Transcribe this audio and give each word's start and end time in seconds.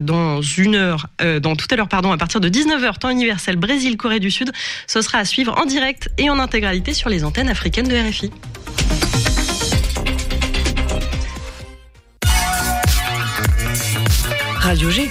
dans 0.00 0.42
une 0.42 0.76
heure, 0.76 1.08
euh, 1.20 1.40
dans 1.40 1.56
tout 1.56 1.66
à 1.70 1.76
l'heure, 1.76 1.88
pardon, 1.88 2.12
à 2.12 2.16
partir 2.16 2.40
de 2.40 2.48
19h, 2.48 2.98
temps 2.98 3.10
universel 3.10 3.56
Brésil-Corée 3.56 4.20
du 4.20 4.30
Sud. 4.30 4.52
Ce 4.86 5.02
sera 5.02 5.18
à 5.18 5.24
suivre 5.24 5.58
en 5.58 5.64
direct 5.64 6.08
et 6.18 6.30
en 6.30 6.38
intégralité 6.38 6.94
sur 6.94 7.08
les 7.08 7.24
antennes 7.24 7.48
africaines 7.48 7.88
de 7.88 7.96
RFI. 7.96 8.30
Radio 14.60 14.90
G. 14.90 15.10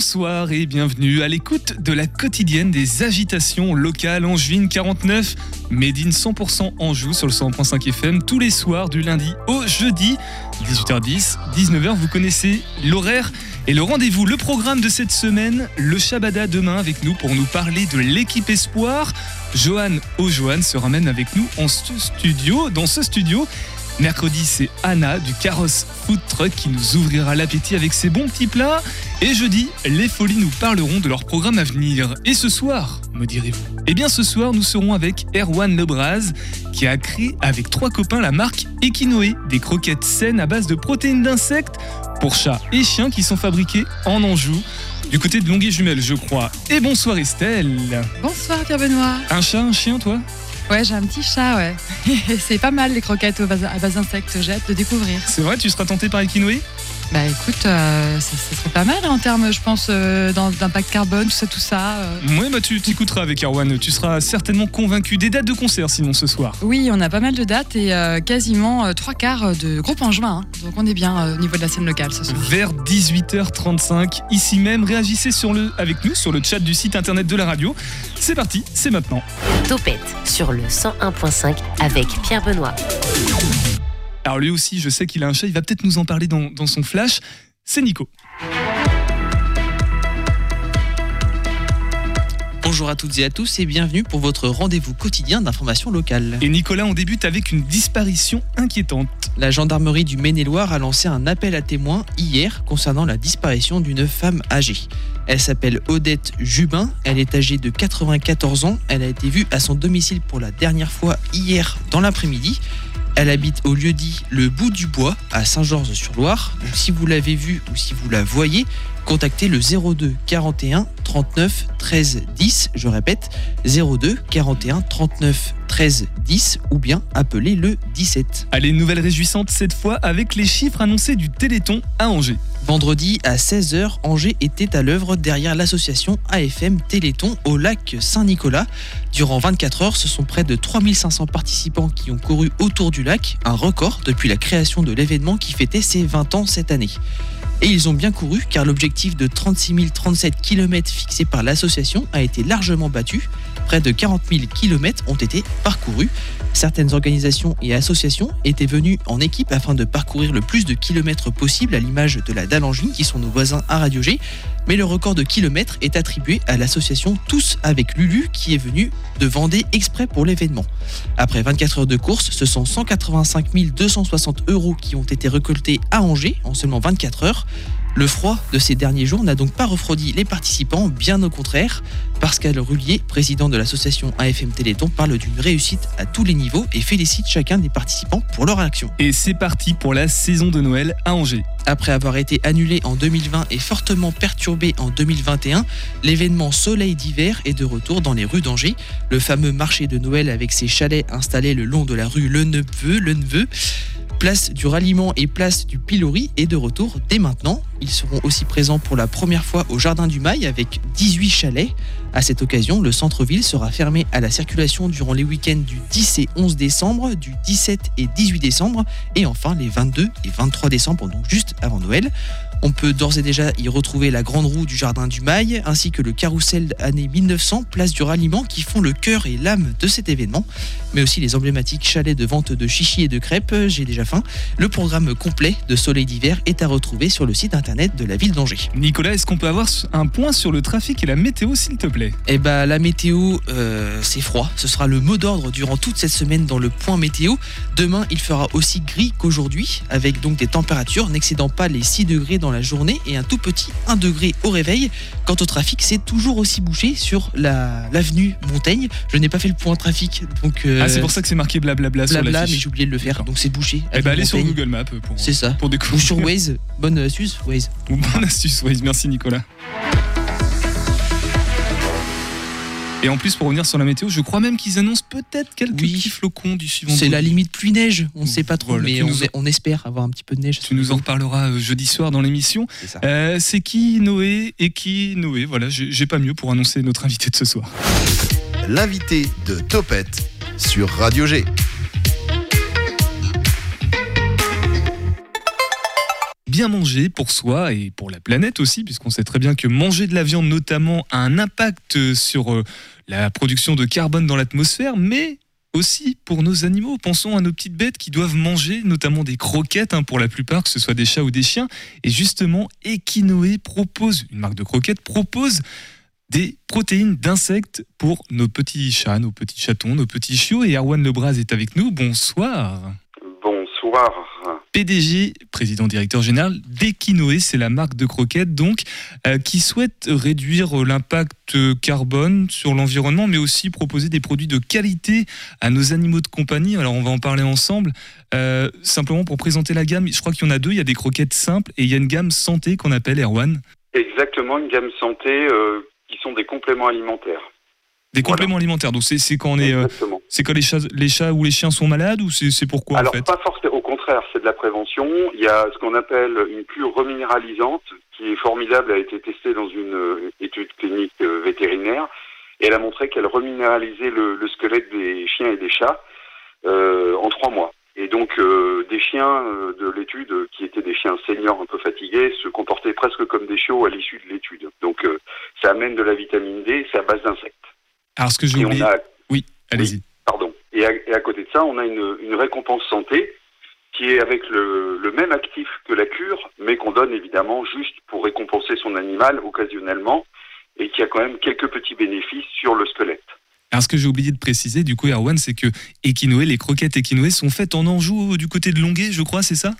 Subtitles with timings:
[0.00, 5.34] Bonsoir et bienvenue à l'écoute de la quotidienne des agitations locales Angevine 49,
[5.68, 10.16] Made in 100% Anjou sur le 100.5 FM tous les soirs du lundi au jeudi,
[10.64, 11.94] 18h10, 19h.
[11.96, 13.30] Vous connaissez l'horaire
[13.66, 17.44] et le rendez-vous, le programme de cette semaine, le Shabada demain avec nous pour nous
[17.44, 19.12] parler de l'équipe Espoir.
[19.54, 23.46] Johan Ojohan se ramène avec nous en studio, dans ce studio.
[23.98, 28.46] Mercredi, c'est Anna du Carrosse Food Truck qui nous ouvrira l'appétit avec ses bons petits
[28.46, 28.82] plats.
[29.20, 32.14] Et jeudi, les folies nous parleront de leur programme à venir.
[32.24, 36.32] Et ce soir, me direz-vous Eh bien, ce soir, nous serons avec Erwan Lebras
[36.72, 40.74] qui a créé avec trois copains la marque Equinoé, des croquettes saines à base de
[40.74, 41.76] protéines d'insectes
[42.20, 44.62] pour chats et chiens qui sont fabriquées en Anjou,
[45.10, 46.52] du côté de Longuet Jumelles, je crois.
[46.68, 47.76] Et bonsoir Estelle.
[48.22, 49.16] Bonsoir Pierre Benoît.
[49.30, 50.18] Un chat, un chien, toi?
[50.70, 51.74] Ouais, j'ai un petit chat, ouais.
[52.38, 55.18] c'est pas mal les croquettes à base d'insectes, j'ai hâte de découvrir.
[55.26, 56.62] C'est vrai, tu seras tenté par Equinoé
[57.12, 61.24] Bah écoute, euh, ça, ça serait pas mal en termes, je pense, euh, d'impact carbone,
[61.24, 61.96] tout ça, tout ça.
[61.96, 62.38] euh.
[62.40, 65.16] Ouais, bah tu t'écouteras avec Erwan, tu seras certainement convaincu.
[65.16, 66.54] Des dates de concert sinon ce soir.
[66.62, 70.02] Oui, on a pas mal de dates et euh, quasiment euh, trois quarts de groupes
[70.02, 70.42] en juin.
[70.44, 70.46] hein.
[70.62, 72.38] Donc on est bien euh, au niveau de la scène locale ce soir.
[72.48, 77.26] Vers 18h35, ici même, réagissez sur le, avec nous sur le chat du site internet
[77.26, 77.74] de la radio.
[78.20, 79.22] C'est parti, c'est maintenant.
[79.68, 82.74] Topette sur le 101.5 avec Pierre Benoît.
[84.24, 86.26] Alors lui aussi, je sais qu'il a un chat, il va peut-être nous en parler
[86.26, 87.20] dans, dans son flash.
[87.64, 88.08] C'est Nico.
[92.62, 96.38] Bonjour à toutes et à tous et bienvenue pour votre rendez-vous quotidien d'information locale.
[96.40, 99.08] Et Nicolas, on débute avec une disparition inquiétante.
[99.38, 104.06] La gendarmerie du Maine-et-Loire a lancé un appel à témoins hier concernant la disparition d'une
[104.06, 104.76] femme âgée.
[105.26, 109.58] Elle s'appelle Odette Jubin, elle est âgée de 94 ans, elle a été vue à
[109.58, 112.60] son domicile pour la dernière fois hier dans l'après-midi.
[113.16, 116.56] Elle habite au lieu dit le bout du bois à Saint-Georges-sur-Loire.
[116.60, 118.66] Donc si vous l'avez vue ou si vous la voyez,
[119.04, 122.70] contactez le 02 41 39 13 10.
[122.74, 123.30] Je répète,
[123.64, 128.48] 02 41 39 13 10 ou bien appelez le 17.
[128.52, 132.36] Allez, nouvelle réjouissante cette fois avec les chiffres annoncés du Téléthon à Angers.
[132.66, 138.66] Vendredi à 16h, Angers était à l'œuvre derrière l'association AFM Téléthon au lac Saint-Nicolas.
[139.12, 143.38] Durant 24 heures, ce sont près de 3500 participants qui ont couru autour du lac,
[143.44, 146.90] un record depuis la création de l'événement qui fêtait ses 20 ans cette année.
[147.62, 152.22] Et ils ont bien couru car l'objectif de 36 037 km fixé par l'association a
[152.22, 153.28] été largement battu.
[153.70, 156.08] Près de 40 000 km ont été parcourus.
[156.54, 161.30] Certaines organisations et associations étaient venues en équipe afin de parcourir le plus de kilomètres
[161.30, 164.18] possible à l'image de la Dallangine qui sont nos voisins à Radio G.
[164.66, 168.90] Mais le record de kilomètres est attribué à l'association Tous avec Lulu qui est venue
[169.20, 170.64] de Vendée exprès pour l'événement.
[171.16, 176.02] Après 24 heures de course, ce sont 185 260 euros qui ont été récoltés à
[176.02, 177.46] Angers en seulement 24 heures.
[177.96, 181.82] Le froid de ces derniers jours n'a donc pas refroidi les participants, bien au contraire.
[182.20, 186.82] Pascal Rullier, président de l'association AFM Téléthon, parle d'une réussite à tous les niveaux et
[186.82, 188.90] félicite chacun des participants pour leur action.
[188.98, 191.42] Et c'est parti pour la saison de Noël à Angers.
[191.66, 195.64] Après avoir été annulé en 2020 et fortement perturbé en 2021,
[196.02, 198.76] l'événement Soleil d'hiver est de retour dans les rues d'Angers.
[199.10, 202.44] Le fameux marché de Noël avec ses chalets installés le long de la rue Le
[202.44, 203.48] Neveu, Le Neveu,
[204.20, 207.62] place du ralliement et place du pilori est de retour dès maintenant.
[207.80, 211.70] Ils seront aussi présents pour la première fois au Jardin du Mail avec 18 chalets.
[212.12, 216.18] À cette occasion, le centre-ville sera fermé à la circulation durant les week-ends du 10
[216.18, 218.84] et 11 décembre, du 17 et 18 décembre,
[219.16, 222.10] et enfin les 22 et 23 décembre, donc juste avant Noël.
[222.62, 225.92] On peut d'ores et déjà y retrouver la grande roue du Jardin du Mail, ainsi
[225.92, 229.86] que le carrousel année 1900, place du ralliement, qui font le cœur et l'âme de
[229.86, 230.44] cet événement.
[230.94, 234.22] Mais aussi les emblématiques chalets de vente de chichis et de crêpes, j'ai déjà faim.
[234.58, 238.16] Le programme complet de Soleil d'hiver est à retrouver sur le site internet de la
[238.16, 238.70] ville d'Angers.
[238.74, 241.86] Nicolas, est-ce qu'on peut avoir un point sur le trafic et la météo, s'il te
[241.86, 242.12] plaît?
[242.26, 244.50] Eh bah la météo, euh, c'est froid.
[244.56, 247.34] Ce sera le mot d'ordre durant toute cette semaine dans le point météo.
[247.76, 252.38] Demain, il fera aussi gris qu'aujourd'hui, avec donc des températures n'excédant pas les 6 degrés
[252.38, 254.90] dans la journée et un tout petit 1 degré au réveil.
[255.26, 258.88] Quant au trafic, c'est toujours aussi bouché sur la l'avenue Montaigne.
[259.12, 261.34] Je n'ai pas fait le point trafic, donc euh, Ah, c'est pour ça que c'est
[261.34, 263.82] marqué blablabla sur blabla, la mais j'ai oublié de le faire, donc c'est bouché.
[263.86, 264.38] Eh ben, Avenue allez sur.
[264.42, 265.50] Google Maps pour, C'est ça.
[265.52, 265.96] pour découvrir.
[265.96, 267.70] Ou sur Waze, bonne astuce, Waze.
[267.90, 268.82] Ou bonne astuce, Waze.
[268.82, 269.42] Merci Nicolas.
[273.02, 275.80] Et en plus, pour revenir sur la météo, je crois même qu'ils annoncent peut-être quelques
[275.80, 275.92] Oui.
[275.94, 276.94] petits flocons du suivant.
[276.94, 279.46] C'est la limite pluie-neige, on ne sait pas trop, Voilà, mais on, nous en- on
[279.46, 280.60] espère avoir un petit peu de neige.
[280.60, 282.66] Tu nous en reparleras euh, jeudi soir dans l'émission.
[282.86, 283.02] C'est.
[283.06, 285.46] Euh, c'est qui Noé et qui Noé?
[285.46, 287.70] Voilà, j'ai j'ai pas mieux pour annoncer notre invité de ce soir.
[288.68, 290.30] L'invité de Topette
[290.60, 291.44] sur Radio G.
[296.46, 300.06] Bien manger pour soi et pour la planète aussi, puisqu'on sait très bien que manger
[300.06, 302.64] de la viande notamment a un impact sur euh,
[303.08, 305.38] la production de carbone dans l'atmosphère, mais
[305.72, 306.98] aussi pour nos animaux.
[306.98, 310.62] Pensons à nos petites bêtes qui doivent manger notamment des croquettes hein, pour la plupart,
[310.62, 311.68] que ce soit des chats ou des chiens.
[312.04, 315.60] Et justement, Equinoé propose, une marque de croquettes, propose
[316.30, 320.64] des protéines d'insectes pour nos petits chats, nos petits chatons, nos petits chiots.
[320.64, 321.90] Et Erwan Lebras est avec nous.
[321.90, 322.80] Bonsoir.
[323.42, 324.10] Bonsoir.
[324.72, 328.82] PDG, président directeur général d'Equinoé, c'est la marque de croquettes donc,
[329.26, 335.24] euh, qui souhaite réduire l'impact carbone sur l'environnement, mais aussi proposer des produits de qualité
[335.60, 336.76] à nos animaux de compagnie.
[336.76, 337.90] Alors on va en parler ensemble.
[338.32, 340.70] Euh, simplement pour présenter la gamme, je crois qu'il y en a deux.
[340.70, 343.18] Il y a des croquettes simples et il y a une gamme santé qu'on appelle
[343.18, 343.60] Erwan.
[343.92, 345.80] Exactement, une gamme santé euh,
[346.10, 347.40] qui sont des compléments alimentaires.
[348.12, 348.36] Des Voilà.
[348.38, 348.90] compléments alimentaires.
[348.92, 349.86] Donc c'est quand on est, euh,
[350.28, 353.12] c'est quand les chats, les chats ou les chiens sont malades ou c'est pourquoi Alors
[353.14, 353.24] en fait?
[353.24, 355.06] pas forcément, au contraire, c'est de la prévention.
[355.34, 357.82] Il y a ce qu'on appelle une cure reminéralisante
[358.16, 362.08] qui est formidable, a été testée dans une euh, étude clinique euh, vétérinaire
[362.58, 366.02] et elle a montré qu'elle reminéralisait le, le squelette des chiens et des chats
[366.66, 367.70] euh, en trois mois.
[367.96, 371.66] Et donc euh, des chiens euh, de l'étude, euh, qui étaient des chiens seniors un
[371.66, 374.68] peu fatigués, se comportaient presque comme des chiots à l'issue de l'étude.
[374.80, 375.18] Donc euh,
[375.60, 377.56] ça amène de la vitamine D, c'est à base d'insectes.
[378.16, 378.82] Alors ce que j'ai oublié.
[378.82, 378.96] a
[379.30, 380.02] Oui, allez-y.
[380.24, 380.54] Pardon.
[380.72, 383.34] Et à, et à côté de ça, on a une, une récompense santé
[383.92, 387.96] qui est avec le, le même actif que la cure, mais qu'on donne évidemment juste
[388.06, 390.24] pour récompenser son animal occasionnellement,
[390.78, 393.20] et qui a quand même quelques petits bénéfices sur le squelette.
[393.72, 395.68] Alors, ce que j'ai oublié de préciser, du coup, Erwan, c'est que
[396.02, 399.54] Equinoé, les croquettes Equinoé sont faites en Anjou, du côté de Longuet, je crois, c'est
[399.54, 399.70] ça?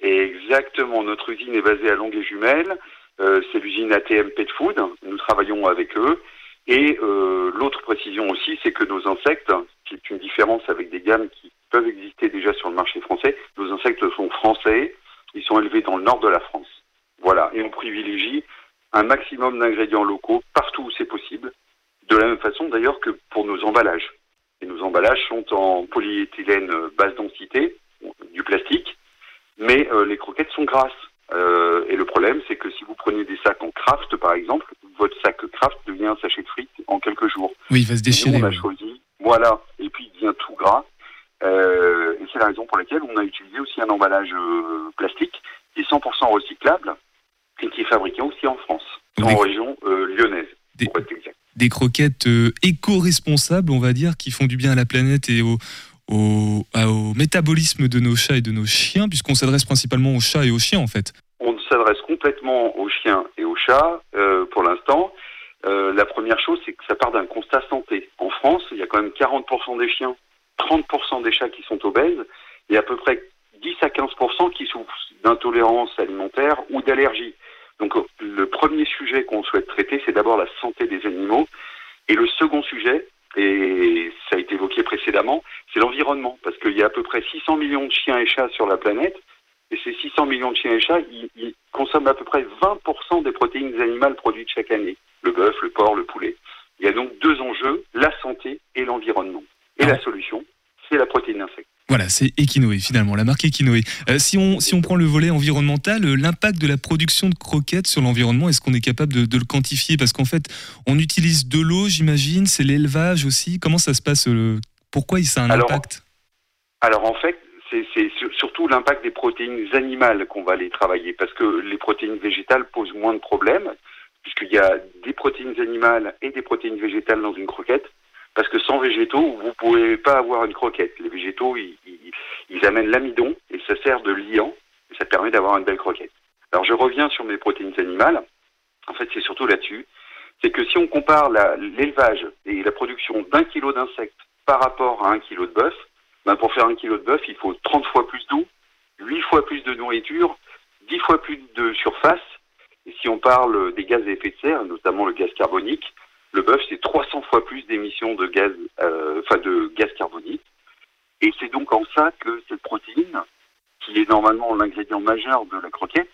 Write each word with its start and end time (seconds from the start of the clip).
Exactement, 0.00 1.02
notre 1.02 1.30
usine 1.30 1.54
est 1.54 1.62
basée 1.62 1.90
à 1.90 1.94
Longuet-Jumelles, 1.94 2.78
euh, 3.20 3.42
c'est 3.52 3.58
l'usine 3.58 3.92
ATM 3.92 4.30
Pet 4.30 4.48
Food, 4.56 4.76
nous 5.06 5.16
travaillons 5.18 5.66
avec 5.66 5.96
eux. 5.98 6.22
Et 6.68 6.98
euh, 7.02 7.50
l'autre 7.54 7.82
précision 7.82 8.28
aussi, 8.30 8.58
c'est 8.62 8.72
que 8.72 8.84
nos 8.84 9.06
insectes, 9.08 9.52
qui 9.86 9.94
est 9.94 10.10
une 10.10 10.18
différence 10.18 10.62
avec 10.68 10.90
des 10.90 11.00
gammes 11.00 11.28
qui 11.40 11.50
peuvent 11.70 11.88
exister 11.88 12.28
déjà 12.28 12.52
sur 12.54 12.68
le 12.68 12.76
marché 12.76 13.00
français, 13.00 13.36
nos 13.56 13.72
insectes 13.72 14.04
sont 14.16 14.28
français, 14.30 14.94
ils 15.34 15.42
sont 15.42 15.60
élevés 15.60 15.82
dans 15.82 15.96
le 15.96 16.04
nord 16.04 16.20
de 16.20 16.28
la 16.28 16.40
France. 16.40 16.66
Voilà, 17.22 17.50
et 17.54 17.62
on 17.62 17.70
privilégie 17.70 18.44
un 18.92 19.02
maximum 19.02 19.58
d'ingrédients 19.58 20.04
locaux 20.04 20.42
partout 20.54 20.84
où 20.84 20.90
c'est 20.96 21.04
possible, 21.04 21.52
de 22.08 22.16
la 22.16 22.26
même 22.26 22.38
façon 22.38 22.68
d'ailleurs 22.68 23.00
que 23.00 23.10
pour 23.30 23.44
nos 23.44 23.62
emballages. 23.64 24.10
Et 24.60 24.66
nos 24.66 24.82
emballages 24.82 25.20
sont 25.28 25.44
en 25.52 25.86
polyéthylène 25.86 26.70
euh, 26.70 26.92
basse 26.96 27.14
densité, 27.14 27.76
du 28.32 28.42
plastique, 28.42 28.96
mais 29.58 29.88
euh, 29.92 30.04
les 30.04 30.16
croquettes 30.16 30.50
sont 30.50 30.64
grasses. 30.64 30.92
Euh, 31.32 31.84
et 31.88 31.96
le 31.96 32.04
problème, 32.04 32.40
c'est 32.48 32.56
que 32.56 32.70
si 32.70 32.84
vous 32.84 32.94
prenez 32.94 33.24
des 33.24 33.38
sacs 33.44 33.62
en 33.62 33.70
craft, 33.70 34.16
par 34.16 34.32
exemple, 34.32 34.72
votre 34.98 35.16
sac 35.20 35.36
craft 35.52 35.78
devient 35.86 36.06
un 36.06 36.16
sachet 36.16 36.42
de 36.42 36.48
frites 36.48 36.70
en 36.86 36.98
quelques 36.98 37.28
jours. 37.28 37.52
Oui, 37.70 37.80
il 37.80 37.86
va 37.86 37.96
se 37.96 38.00
nous, 38.00 38.04
déchirer. 38.04 38.42
on 38.42 38.46
a 38.46 38.50
choisi, 38.50 39.00
voilà, 39.20 39.60
et 39.78 39.88
puis 39.90 40.10
il 40.12 40.20
devient 40.20 40.34
tout 40.38 40.54
gras. 40.54 40.84
Euh, 41.42 42.16
et 42.20 42.26
c'est 42.32 42.38
la 42.38 42.46
raison 42.46 42.66
pour 42.66 42.78
laquelle 42.78 43.02
on 43.02 43.16
a 43.16 43.22
utilisé 43.22 43.60
aussi 43.60 43.80
un 43.80 43.88
emballage 43.88 44.32
euh, 44.32 44.90
plastique 44.96 45.40
qui 45.74 45.82
est 45.82 45.90
100% 45.90 46.32
recyclable 46.32 46.96
et 47.60 47.68
qui 47.68 47.82
est 47.82 47.88
fabriqué 47.88 48.22
aussi 48.22 48.46
en 48.46 48.56
France, 48.56 48.82
en 49.22 49.36
région 49.36 49.76
euh, 49.84 50.06
lyonnaise, 50.16 50.48
pour 50.84 50.98
être 50.98 51.12
exact. 51.12 51.36
Des 51.58 51.68
croquettes 51.68 52.26
euh, 52.28 52.52
éco-responsables, 52.62 53.72
on 53.72 53.80
va 53.80 53.92
dire, 53.92 54.16
qui 54.16 54.30
font 54.30 54.46
du 54.46 54.56
bien 54.56 54.72
à 54.72 54.74
la 54.76 54.84
planète 54.84 55.28
et 55.28 55.42
au, 55.42 55.58
métabolisme 57.16 57.88
de 57.88 57.98
nos 57.98 58.14
chats 58.14 58.36
et 58.36 58.40
de 58.40 58.52
nos 58.52 58.64
chiens, 58.64 59.08
puisqu'on 59.08 59.34
s'adresse 59.34 59.64
principalement 59.64 60.14
aux 60.14 60.20
chats 60.20 60.44
et 60.44 60.50
aux 60.50 60.58
chiens, 60.58 60.78
en 60.78 60.86
fait. 60.86 61.12
On 61.40 61.58
s'adresse 61.68 62.00
complètement 62.06 62.78
aux 62.78 62.88
chiens 62.88 63.24
et 63.36 63.44
aux 63.44 63.56
chats 63.56 64.00
euh, 64.14 64.46
pour 64.46 64.62
l'instant. 64.62 65.12
Euh, 65.66 65.92
la 65.92 66.06
première 66.06 66.38
chose, 66.38 66.60
c'est 66.64 66.72
que 66.72 66.84
ça 66.88 66.94
part 66.94 67.10
d'un 67.10 67.26
constat 67.26 67.62
santé. 67.68 68.08
En 68.18 68.30
France, 68.30 68.62
il 68.70 68.78
y 68.78 68.82
a 68.82 68.86
quand 68.86 69.02
même 69.02 69.12
40% 69.18 69.78
des 69.78 69.90
chiens, 69.90 70.14
30% 70.60 71.24
des 71.24 71.32
chats 71.32 71.48
qui 71.48 71.62
sont 71.64 71.84
obèses, 71.84 72.24
et 72.70 72.76
à 72.76 72.82
peu 72.82 72.96
près 72.96 73.20
10 73.62 73.74
à 73.82 73.88
15% 73.88 74.52
qui 74.52 74.66
souffrent 74.66 75.08
d'intolérance 75.24 75.90
alimentaire 75.98 76.56
ou 76.70 76.80
d'allergie. 76.82 77.34
Donc 77.80 77.96
euh, 77.96 78.02
le 78.20 78.46
premier 78.46 78.84
sujet 78.84 79.24
qu'on 79.24 79.42
souhaite 79.42 79.66
traiter, 79.66 80.02
c'est 80.04 80.12
d'abord 80.12 80.36
la 80.36 80.46
santé 80.60 80.86
des 80.86 81.04
animaux. 81.06 81.48
Et 82.08 82.14
le 82.14 82.26
second 82.26 82.62
sujet, 82.62 83.06
et 83.36 84.10
ça 84.28 84.36
a 84.36 84.38
été 84.38 84.54
évoqué 84.54 84.82
précédemment, 84.82 85.44
c'est 85.72 85.80
l'environnement. 85.80 86.38
Parce 86.42 86.56
qu'il 86.58 86.76
y 86.76 86.82
a 86.82 86.86
à 86.86 86.90
peu 86.90 87.02
près 87.02 87.22
600 87.30 87.56
millions 87.56 87.86
de 87.86 87.92
chiens 87.92 88.18
et 88.18 88.26
chats 88.26 88.48
sur 88.50 88.66
la 88.66 88.76
planète. 88.76 89.16
Et 89.70 89.78
ces 89.84 89.92
600 89.94 90.24
millions 90.26 90.50
de 90.50 90.56
chiens 90.56 90.72
et 90.72 90.80
chats, 90.80 91.00
ils, 91.10 91.28
ils 91.36 91.54
consomment 91.72 92.08
à 92.08 92.14
peu 92.14 92.24
près 92.24 92.46
20% 92.62 93.22
des 93.22 93.32
protéines 93.32 93.78
animales 93.80 94.14
produites 94.16 94.48
chaque 94.48 94.70
année. 94.70 94.96
Le 95.22 95.32
bœuf, 95.32 95.54
le 95.60 95.70
porc, 95.70 95.94
le 95.94 96.04
poulet. 96.04 96.36
Il 96.80 96.86
y 96.86 96.88
a 96.88 96.92
donc 96.92 97.10
deux 97.18 97.38
enjeux, 97.40 97.84
la 97.92 98.10
santé 98.22 98.60
et 98.74 98.84
l'environnement. 98.84 99.42
Et 99.78 99.84
Ah. 99.84 99.88
la 99.88 99.98
solution, 100.00 100.42
c'est 100.88 100.96
la 100.96 101.06
protéine 101.06 101.38
d'insecte. 101.38 101.68
Voilà, 101.88 102.10
c'est 102.10 102.32
Equinoé, 102.38 102.80
finalement, 102.80 103.14
la 103.16 103.24
marque 103.24 103.46
Equinoé. 103.46 103.80
Euh, 104.10 104.18
si, 104.18 104.36
on, 104.36 104.60
si 104.60 104.74
on 104.74 104.82
prend 104.82 104.94
le 104.94 105.06
volet 105.06 105.30
environnemental, 105.30 106.04
euh, 106.04 106.16
l'impact 106.16 106.60
de 106.60 106.66
la 106.66 106.76
production 106.76 107.30
de 107.30 107.34
croquettes 107.34 107.86
sur 107.86 108.02
l'environnement, 108.02 108.50
est-ce 108.50 108.60
qu'on 108.60 108.74
est 108.74 108.84
capable 108.84 109.14
de, 109.14 109.24
de 109.24 109.38
le 109.38 109.44
quantifier? 109.44 109.96
Parce 109.96 110.12
qu'en 110.12 110.26
fait, 110.26 110.44
on 110.86 110.98
utilise 110.98 111.48
de 111.48 111.60
l'eau, 111.60 111.88
j'imagine, 111.88 112.44
c'est 112.44 112.62
l'élevage 112.62 113.24
aussi. 113.24 113.58
Comment 113.58 113.78
ça 113.78 113.94
se 113.94 114.02
passe 114.02 114.28
euh, 114.28 114.60
Pourquoi 114.90 115.22
ça 115.22 115.40
a 115.40 115.44
un 115.44 115.50
Alors, 115.50 115.70
impact? 115.72 116.02
Alors 116.82 117.06
en 117.06 117.14
fait, 117.14 117.38
c'est 117.70 117.86
c'est 117.94 118.10
sur- 118.18 118.32
surtout 118.34 118.68
l'impact 118.68 119.02
des 119.02 119.10
protéines 119.10 119.66
animales 119.72 120.26
qu'on 120.26 120.44
va 120.44 120.52
aller 120.52 120.68
travailler, 120.68 121.14
parce 121.14 121.32
que 121.32 121.62
les 121.62 121.78
protéines 121.78 122.18
végétales 122.18 122.66
posent 122.70 122.92
moins 122.92 123.14
de 123.14 123.18
problèmes, 123.18 123.70
puisqu'il 124.22 124.52
y 124.52 124.58
a 124.58 124.76
des 125.06 125.14
protéines 125.14 125.58
animales 125.58 126.14
et 126.20 126.32
des 126.32 126.42
protéines 126.42 126.78
végétales 126.78 127.22
dans 127.22 127.34
une 127.34 127.46
croquette. 127.46 127.86
Parce 128.38 128.48
que 128.50 128.60
sans 128.60 128.78
végétaux, 128.78 129.36
vous 129.42 129.52
pouvez 129.54 129.96
pas 129.96 130.16
avoir 130.16 130.44
une 130.44 130.54
croquette. 130.54 130.96
Les 131.00 131.08
végétaux, 131.08 131.56
ils, 131.56 132.64
amènent 132.64 132.86
l'amidon 132.86 133.34
et 133.50 133.58
ça 133.66 133.74
sert 133.82 134.00
de 134.02 134.12
liant 134.12 134.54
et 134.92 134.94
ça 134.94 135.04
permet 135.06 135.32
d'avoir 135.32 135.58
une 135.58 135.64
belle 135.64 135.76
croquette. 135.76 136.12
Alors 136.52 136.64
je 136.64 136.72
reviens 136.72 137.08
sur 137.08 137.24
mes 137.24 137.36
protéines 137.36 137.74
animales. 137.78 138.22
En 138.86 138.94
fait, 138.94 139.08
c'est 139.12 139.22
surtout 139.22 139.48
là-dessus. 139.48 139.88
C'est 140.40 140.52
que 140.52 140.64
si 140.66 140.78
on 140.78 140.86
compare 140.86 141.30
l'élevage 141.58 142.28
et 142.46 142.62
la 142.62 142.70
production 142.70 143.26
d'un 143.32 143.42
kilo 143.42 143.72
d'insectes 143.72 144.20
par 144.46 144.60
rapport 144.60 145.04
à 145.04 145.10
un 145.10 145.18
kilo 145.18 145.46
de 145.46 145.52
bœuf, 145.52 145.74
ben 146.24 146.36
pour 146.36 146.54
faire 146.54 146.66
un 146.66 146.76
kilo 146.76 146.96
de 146.96 147.02
bœuf, 147.02 147.22
il 147.26 147.34
faut 147.34 147.54
30 147.64 147.86
fois 147.86 148.06
plus 148.06 148.24
d'eau, 148.28 148.46
8 149.00 149.20
fois 149.22 149.44
plus 149.46 149.64
de 149.64 149.74
nourriture, 149.74 150.38
10 150.88 150.98
fois 151.00 151.20
plus 151.20 151.42
de 151.56 151.72
surface. 151.72 152.20
Et 152.86 152.94
si 153.00 153.08
on 153.08 153.18
parle 153.18 153.74
des 153.74 153.84
gaz 153.84 154.06
à 154.06 154.10
effet 154.12 154.30
de 154.30 154.36
serre, 154.40 154.64
notamment 154.64 155.06
le 155.06 155.12
gaz 155.12 155.28
carbonique, 155.36 155.92
le 156.32 156.42
bœuf, 156.42 156.60
c'est 156.68 156.80
300 156.80 157.22
fois 157.22 157.44
plus 157.44 157.62
d'émissions 157.66 158.14
de 158.14 158.26
gaz, 158.26 158.52
euh, 158.80 159.22
enfin 159.24 159.40
de 159.40 159.72
gaz 159.76 159.90
carbonique. 159.96 160.42
Et 161.20 161.32
c'est 161.40 161.50
donc 161.50 161.72
en 161.72 161.84
ça 161.96 162.12
que 162.20 162.42
cette 162.48 162.62
protéine, 162.62 163.20
qui 163.80 164.00
est 164.00 164.08
normalement 164.08 164.54
l'ingrédient 164.54 165.00
majeur 165.00 165.44
de 165.46 165.58
la 165.58 165.70
croquette, 165.70 166.10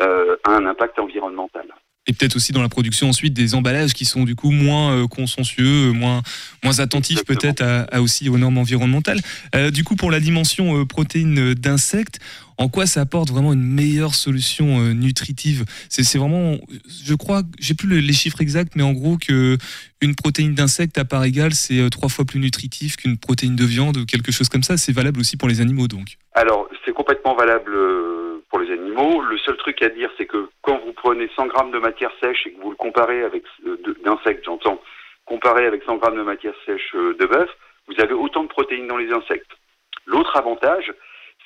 euh, 0.00 0.36
a 0.44 0.52
un 0.52 0.66
impact 0.66 0.98
environnemental. 0.98 1.66
Et 2.08 2.12
peut-être 2.12 2.34
aussi 2.34 2.50
dans 2.50 2.62
la 2.62 2.68
production 2.68 3.08
ensuite 3.08 3.32
des 3.32 3.54
emballages 3.54 3.92
qui 3.92 4.04
sont 4.04 4.24
du 4.24 4.34
coup 4.34 4.50
moins 4.50 4.92
euh, 4.92 5.06
consciencieux, 5.06 5.90
euh, 5.90 5.92
moins, 5.92 6.20
moins 6.64 6.80
attentifs 6.80 7.24
peut-être 7.24 7.62
à, 7.62 7.82
à 7.82 8.00
aussi 8.00 8.28
aux 8.28 8.38
normes 8.38 8.58
environnementales. 8.58 9.20
Euh, 9.54 9.70
du 9.70 9.84
coup, 9.84 9.94
pour 9.94 10.10
la 10.10 10.18
dimension 10.18 10.80
euh, 10.80 10.84
protéines 10.84 11.54
d'insectes, 11.54 12.18
en 12.58 12.68
quoi 12.68 12.86
ça 12.86 13.02
apporte 13.02 13.30
vraiment 13.30 13.52
une 13.52 13.62
meilleure 13.62 14.16
solution 14.16 14.80
euh, 14.80 14.92
nutritive? 14.94 15.64
C'est 15.88 16.18
vraiment, 16.18 16.58
je 17.04 17.14
crois, 17.14 17.44
j'ai 17.60 17.74
plus 17.74 17.86
le- 17.86 18.00
les 18.00 18.12
chiffres 18.12 18.40
exacts, 18.40 18.72
mais 18.74 18.82
en 18.82 18.92
gros 18.92 19.16
que 19.16 19.56
une 20.00 20.16
protéine 20.16 20.54
d'insecte 20.54 20.98
à 20.98 21.04
part 21.04 21.22
égale, 21.22 21.54
c'est 21.54 21.88
trois 21.90 22.08
fois 22.08 22.24
plus 22.24 22.40
nutritif 22.40 22.96
qu'une 22.96 23.16
protéine 23.16 23.54
de 23.54 23.64
viande 23.64 23.96
ou 23.98 24.06
quelque 24.06 24.32
chose 24.32 24.48
comme 24.48 24.64
ça. 24.64 24.76
C'est 24.76 24.92
valable 24.92 25.20
aussi 25.20 25.36
pour 25.36 25.48
les 25.48 25.60
animaux 25.60 25.86
donc. 25.86 26.18
Alors, 26.34 26.68
c'est 26.84 26.92
complètement 26.92 27.36
valable 27.36 27.70
pour 28.52 28.60
les 28.60 28.70
animaux. 28.70 29.22
Le 29.22 29.38
seul 29.38 29.56
truc 29.56 29.80
à 29.82 29.88
dire, 29.88 30.10
c'est 30.18 30.26
que 30.26 30.50
quand 30.60 30.78
vous 30.84 30.92
prenez 30.92 31.28
100 31.34 31.46
grammes 31.46 31.70
de 31.72 31.78
matière 31.78 32.12
sèche 32.22 32.46
et 32.46 32.52
que 32.52 32.60
vous 32.60 32.70
le 32.70 32.76
comparez 32.76 33.22
avec 33.24 33.44
euh, 33.66 33.78
d'insectes, 34.04 34.44
j'entends, 34.44 34.78
comparé 35.24 35.64
avec 35.64 35.82
100 35.84 35.96
grammes 35.96 36.18
de 36.18 36.22
matière 36.22 36.52
sèche 36.66 36.94
euh, 36.94 37.14
de 37.14 37.24
bœuf, 37.26 37.48
vous 37.88 37.98
avez 37.98 38.12
autant 38.12 38.42
de 38.42 38.48
protéines 38.48 38.86
dans 38.88 38.98
les 38.98 39.10
insectes. 39.10 39.50
L'autre 40.04 40.36
avantage, 40.36 40.92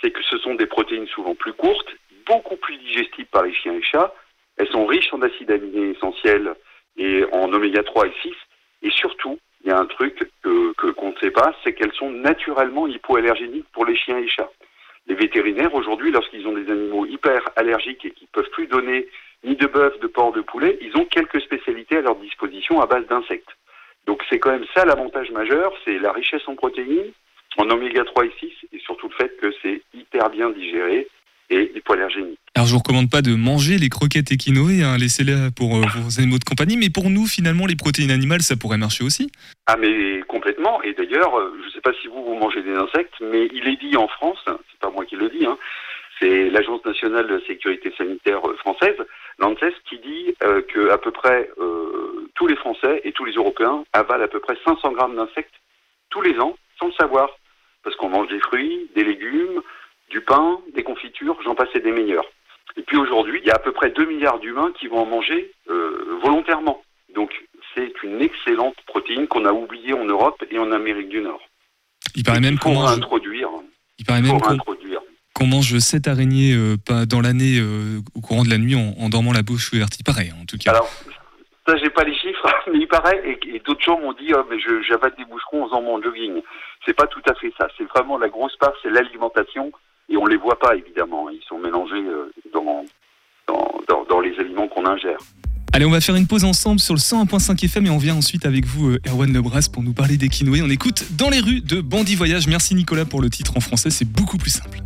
c'est 0.03 0.11
que 0.11 0.23
ce 0.25 0.37
sont 0.39 0.55
des 0.57 0.67
protéines 0.67 1.07
souvent 1.07 1.37
plus 1.37 1.53
courtes, 1.53 1.95
beaucoup 2.27 2.57
plus 2.57 2.77
digestibles 2.79 3.29
par 3.31 3.45
les 3.45 3.55
chiens 3.55 3.75
et 3.75 3.83
chats. 3.83 4.13
Elles 4.57 4.69
sont 4.69 4.85
riches 4.85 5.13
en 5.13 5.23
acides 5.23 5.51
aminés 5.53 5.91
essentiels 5.91 6.55
et 6.97 7.25
en 7.33 7.53
oméga 7.53 7.85
3 7.85 8.09
et 8.09 8.13
6. 8.23 8.35
Et 8.83 8.91
surtout, 8.91 9.39
il 9.63 9.69
y 9.69 9.71
a 9.73 9.79
un 9.79 9.87
truc 9.87 10.29
que 10.43 10.73
que- 10.73 10.91
qu'on 10.91 11.11
ne 11.13 11.17
sait 11.19 11.31
pas, 11.31 11.55
c'est 11.63 11.73
qu'elles 11.73 11.95
sont 11.95 12.11
naturellement 12.11 12.89
hypoallergéniques 12.89 13.69
pour 13.73 13.87
les 13.87 13.97
chiens 13.97 14.19
et 14.19 14.29
chats. 14.29 14.51
Les 15.07 15.15
vétérinaires, 15.15 15.75
aujourd'hui, 15.75 16.11
lorsqu'ils 16.11 16.47
ont 16.49 16.53
des 16.53 16.71
animaux 16.71 17.07
hyper 17.07 17.41
allergiques 17.57 18.05
et 18.05 18.11
qui 18.11 18.25
ne 18.25 18.29
peuvent 18.33 18.51
plus 18.51 18.67
donner 18.67 19.07
ni 19.45 19.55
de 19.55 19.67
bœuf, 19.67 19.99
de 20.01 20.07
porc, 20.07 20.33
de 20.33 20.41
poulet, 20.41 20.79
ils 20.81 20.97
ont 20.97 21.05
quelques 21.05 21.41
spécialités 21.41 21.99
à 21.99 22.01
leur 22.01 22.17
disposition 22.17 22.81
à 22.81 22.87
base 22.87 23.07
d'insectes. 23.07 23.51
Donc 24.07 24.23
c'est 24.29 24.39
quand 24.39 24.51
même 24.51 24.67
ça 24.75 24.85
l'avantage 24.85 25.31
majeur, 25.31 25.73
c'est 25.85 25.99
la 25.99 26.13
richesse 26.13 26.47
en 26.49 26.55
protéines, 26.55 27.13
en 27.59 27.71
oméga 27.71 28.05
3 28.05 28.27
et 28.27 28.33
6, 28.39 28.53
et 28.73 28.79
surtout 28.81 29.09
le 29.09 29.15
fait 29.15 29.37
que 29.41 29.53
c'est 29.63 29.83
hyper 29.95 30.31
bien 30.31 30.51
digéré 30.51 31.09
et 31.51 31.73
hypoallergénique. 31.77 32.39
Alors 32.55 32.67
je 32.67 32.73
vous 32.73 32.79
recommande 32.79 33.11
pas 33.11 33.23
de 33.23 33.35
manger 33.35 33.79
les 33.79 33.89
croquettes 33.89 34.33
équinoées, 34.33 34.83
hein, 34.83 34.97
laissez-les 34.99 35.51
pour 35.55 35.77
euh, 35.77 35.83
vos 35.97 36.21
animaux 36.21 36.39
de 36.39 36.45
compagnie, 36.45 36.77
mais 36.77 36.91
pour 36.91 37.11
nous 37.11 37.27
finalement 37.27 37.67
les 37.67 37.77
protéines 37.77 38.11
animales 38.11 38.43
ça 38.43 38.57
pourrait 38.57 38.79
marcher 38.79 39.05
aussi. 39.05 39.31
Ah 39.67 39.77
mais 39.77 40.21
complètement, 40.29 40.83
et 40.83 40.93
d'ailleurs, 40.95 41.39
euh, 41.39 41.57
je 41.61 41.67
ne 41.67 41.71
sais 41.73 41.81
pas 41.81 41.93
si 42.01 42.09
vous, 42.09 42.25
vous 42.25 42.35
mangez 42.35 42.63
des 42.63 42.75
insectes, 42.75 43.15
mais 43.21 43.49
il 43.53 43.69
est 43.69 43.77
dit 43.77 43.97
en 43.97 44.09
France, 44.09 44.39
c'est 44.47 44.81
pas 44.81 44.91
moi 44.91 45.05
qui 45.05 45.17
le 45.17 45.29
dis, 45.29 45.45
hein, 45.47 45.57
c'est 46.21 46.51
l'Agence 46.51 46.85
nationale 46.85 47.27
de 47.27 47.43
sécurité 47.47 47.93
sanitaire 47.97 48.41
euh, 48.49 48.57
française, 48.57 48.97
l'ANSES, 49.39 49.75
qui 49.89 49.99
dit 49.99 50.35
euh, 50.43 50.63
que 50.63 50.91
à 50.91 50.99
peu 50.99 51.11
près 51.11 51.51
euh, 51.59 52.29
tous 52.35 52.47
les 52.47 52.57
Français 52.57 53.01
et 53.05 53.13
tous 53.13 53.25
les 53.25 53.35
Européens 53.35 53.85
avalent 53.93 54.25
à 54.25 54.29
peu 54.29 54.41
près 54.41 54.57
500 54.65 54.93
grammes 54.93 55.17
d'insectes 55.17 55.55
tous 56.11 56.23
les 56.23 56.39
ans, 56.39 56.57
sans 56.79 56.87
le 56.87 56.93
savoir, 56.93 57.29
parce 57.83 57.97
qu'on 57.97 58.09
mange 58.09 58.29
des 58.29 58.41
fruits, 58.41 58.89
des 58.95 59.05
légumes, 59.05 59.61
du 60.11 60.21
pain, 60.21 60.59
des 60.75 60.83
confitures, 60.83 61.37
j'en 61.45 61.55
passe 61.55 61.69
et 61.75 61.81
des 61.81 61.93
meilleurs. 61.93 62.27
Et 62.77 62.83
puis 62.83 62.97
aujourd'hui, 62.97 63.41
il 63.43 63.47
y 63.47 63.51
a 63.51 63.55
à 63.55 63.59
peu 63.59 63.73
près 63.73 63.91
2 63.91 64.05
milliards 64.05 64.39
d'humains 64.39 64.73
qui 64.79 64.87
vont 64.87 65.01
en 65.01 65.07
manger 65.07 65.53
euh, 65.71 66.19
volontairement. 66.23 66.83
Donc 67.15 67.31
c'est 67.75 67.93
une 68.03 68.21
excellente 68.21 68.77
protéine 68.87 69.27
qu'on 69.27 69.45
a 69.45 69.53
oubliée 69.53 69.95
en 69.95 70.05
Europe 70.05 70.43
et 70.51 70.59
en 70.59 70.73
Amérique 70.73 71.09
du 71.09 71.21
Nord. 71.21 71.41
Il 72.15 72.25
paraît 72.25 72.41
même 72.41 72.59
qu'on 72.59 72.75
mange, 72.75 72.91
introduire. 72.91 73.49
il 73.99 74.05
paraît 74.05 74.23
même 74.23 74.41
qu'on 74.41 74.51
introduire. 74.51 75.01
qu'on 75.35 75.47
mange 75.47 75.79
sept 75.79 76.09
araignées 76.09 76.55
euh, 76.55 76.77
dans 77.07 77.21
l'année 77.21 77.59
euh, 77.59 78.01
au 78.15 78.21
courant 78.21 78.45
de 78.45 78.51
la 78.51 78.59
nuit 78.59 78.75
en, 78.75 78.95
en 78.99 79.09
dormant 79.09 79.33
la 79.33 79.43
bouche 79.43 79.73
ouverte. 79.73 79.99
Il 79.99 80.05
paraît 80.05 80.31
en 80.41 80.45
tout 80.45 80.59
cas. 80.59 80.71
Alors, 80.71 80.89
ça, 81.67 81.77
j'ai 81.77 81.91
pas 81.91 82.05
les 82.05 82.15
chiffres, 82.15 82.47
mais 82.73 82.79
il 82.79 82.89
paraît, 82.89 83.21
et, 83.25 83.57
et 83.57 83.59
d'autres 83.61 83.83
gens 83.83 83.99
m'ont 83.99 84.13
dit, 84.13 84.33
oh, 84.35 84.45
mais 84.49 84.57
j'avale 84.87 85.15
des 85.19 85.25
boucherons 85.25 85.65
en 85.65 85.67
faisant 85.67 85.83
mon 85.83 86.01
jogging. 86.01 86.43
C'est 86.85 86.95
pas 86.95 87.07
tout 87.07 87.23
à 87.29 87.35
fait 87.35 87.53
ça. 87.59 87.69
C'est 87.77 87.89
vraiment 87.89 88.19
la 88.19 88.29
grosse 88.29 88.57
part, 88.57 88.73
c'est 88.83 88.91
l'alimentation, 88.91 89.73
et 90.09 90.17
on 90.17 90.27
les 90.27 90.37
voit 90.37 90.59
pas, 90.59 90.77
évidemment. 90.77 91.29
Ils 91.31 91.43
sont 91.49 91.59
mélangés 91.59 91.95
euh, 91.97 92.33
dans, 92.53 92.85
dans, 93.49 94.05
dans, 94.09 94.21
les 94.21 94.39
aliments 94.39 94.69
qu'on 94.69 94.87
ingère. 94.87 95.19
Allez, 95.73 95.85
on 95.85 95.91
va 95.91 96.01
faire 96.01 96.17
une 96.17 96.27
pause 96.27 96.45
ensemble 96.45 96.81
sur 96.81 96.95
le 96.95 97.01
101.5 97.01 97.65
FM 97.65 97.87
et 97.87 97.91
on 97.91 97.99
vient 97.99 98.17
ensuite 98.17 98.47
avec 98.47 98.65
vous, 98.65 98.91
euh, 98.91 99.01
Erwan 99.09 99.33
Lebras, 99.33 99.69
pour 99.73 99.83
nous 99.83 99.93
parler 99.93 100.17
des 100.17 100.29
quinoés. 100.29 100.63
On 100.63 100.71
écoute 100.71 101.05
Dans 101.17 101.29
les 101.29 101.41
rues 101.41 101.61
de 101.61 101.81
Bandit 101.81 102.15
Voyage. 102.15 102.47
Merci 102.47 102.75
Nicolas 102.75 103.05
pour 103.05 103.21
le 103.21 103.31
titre 103.31 103.57
en 103.57 103.61
français, 103.61 103.91
c'est 103.91 104.11
beaucoup 104.11 104.39
plus 104.39 104.51
simple. 104.51 104.81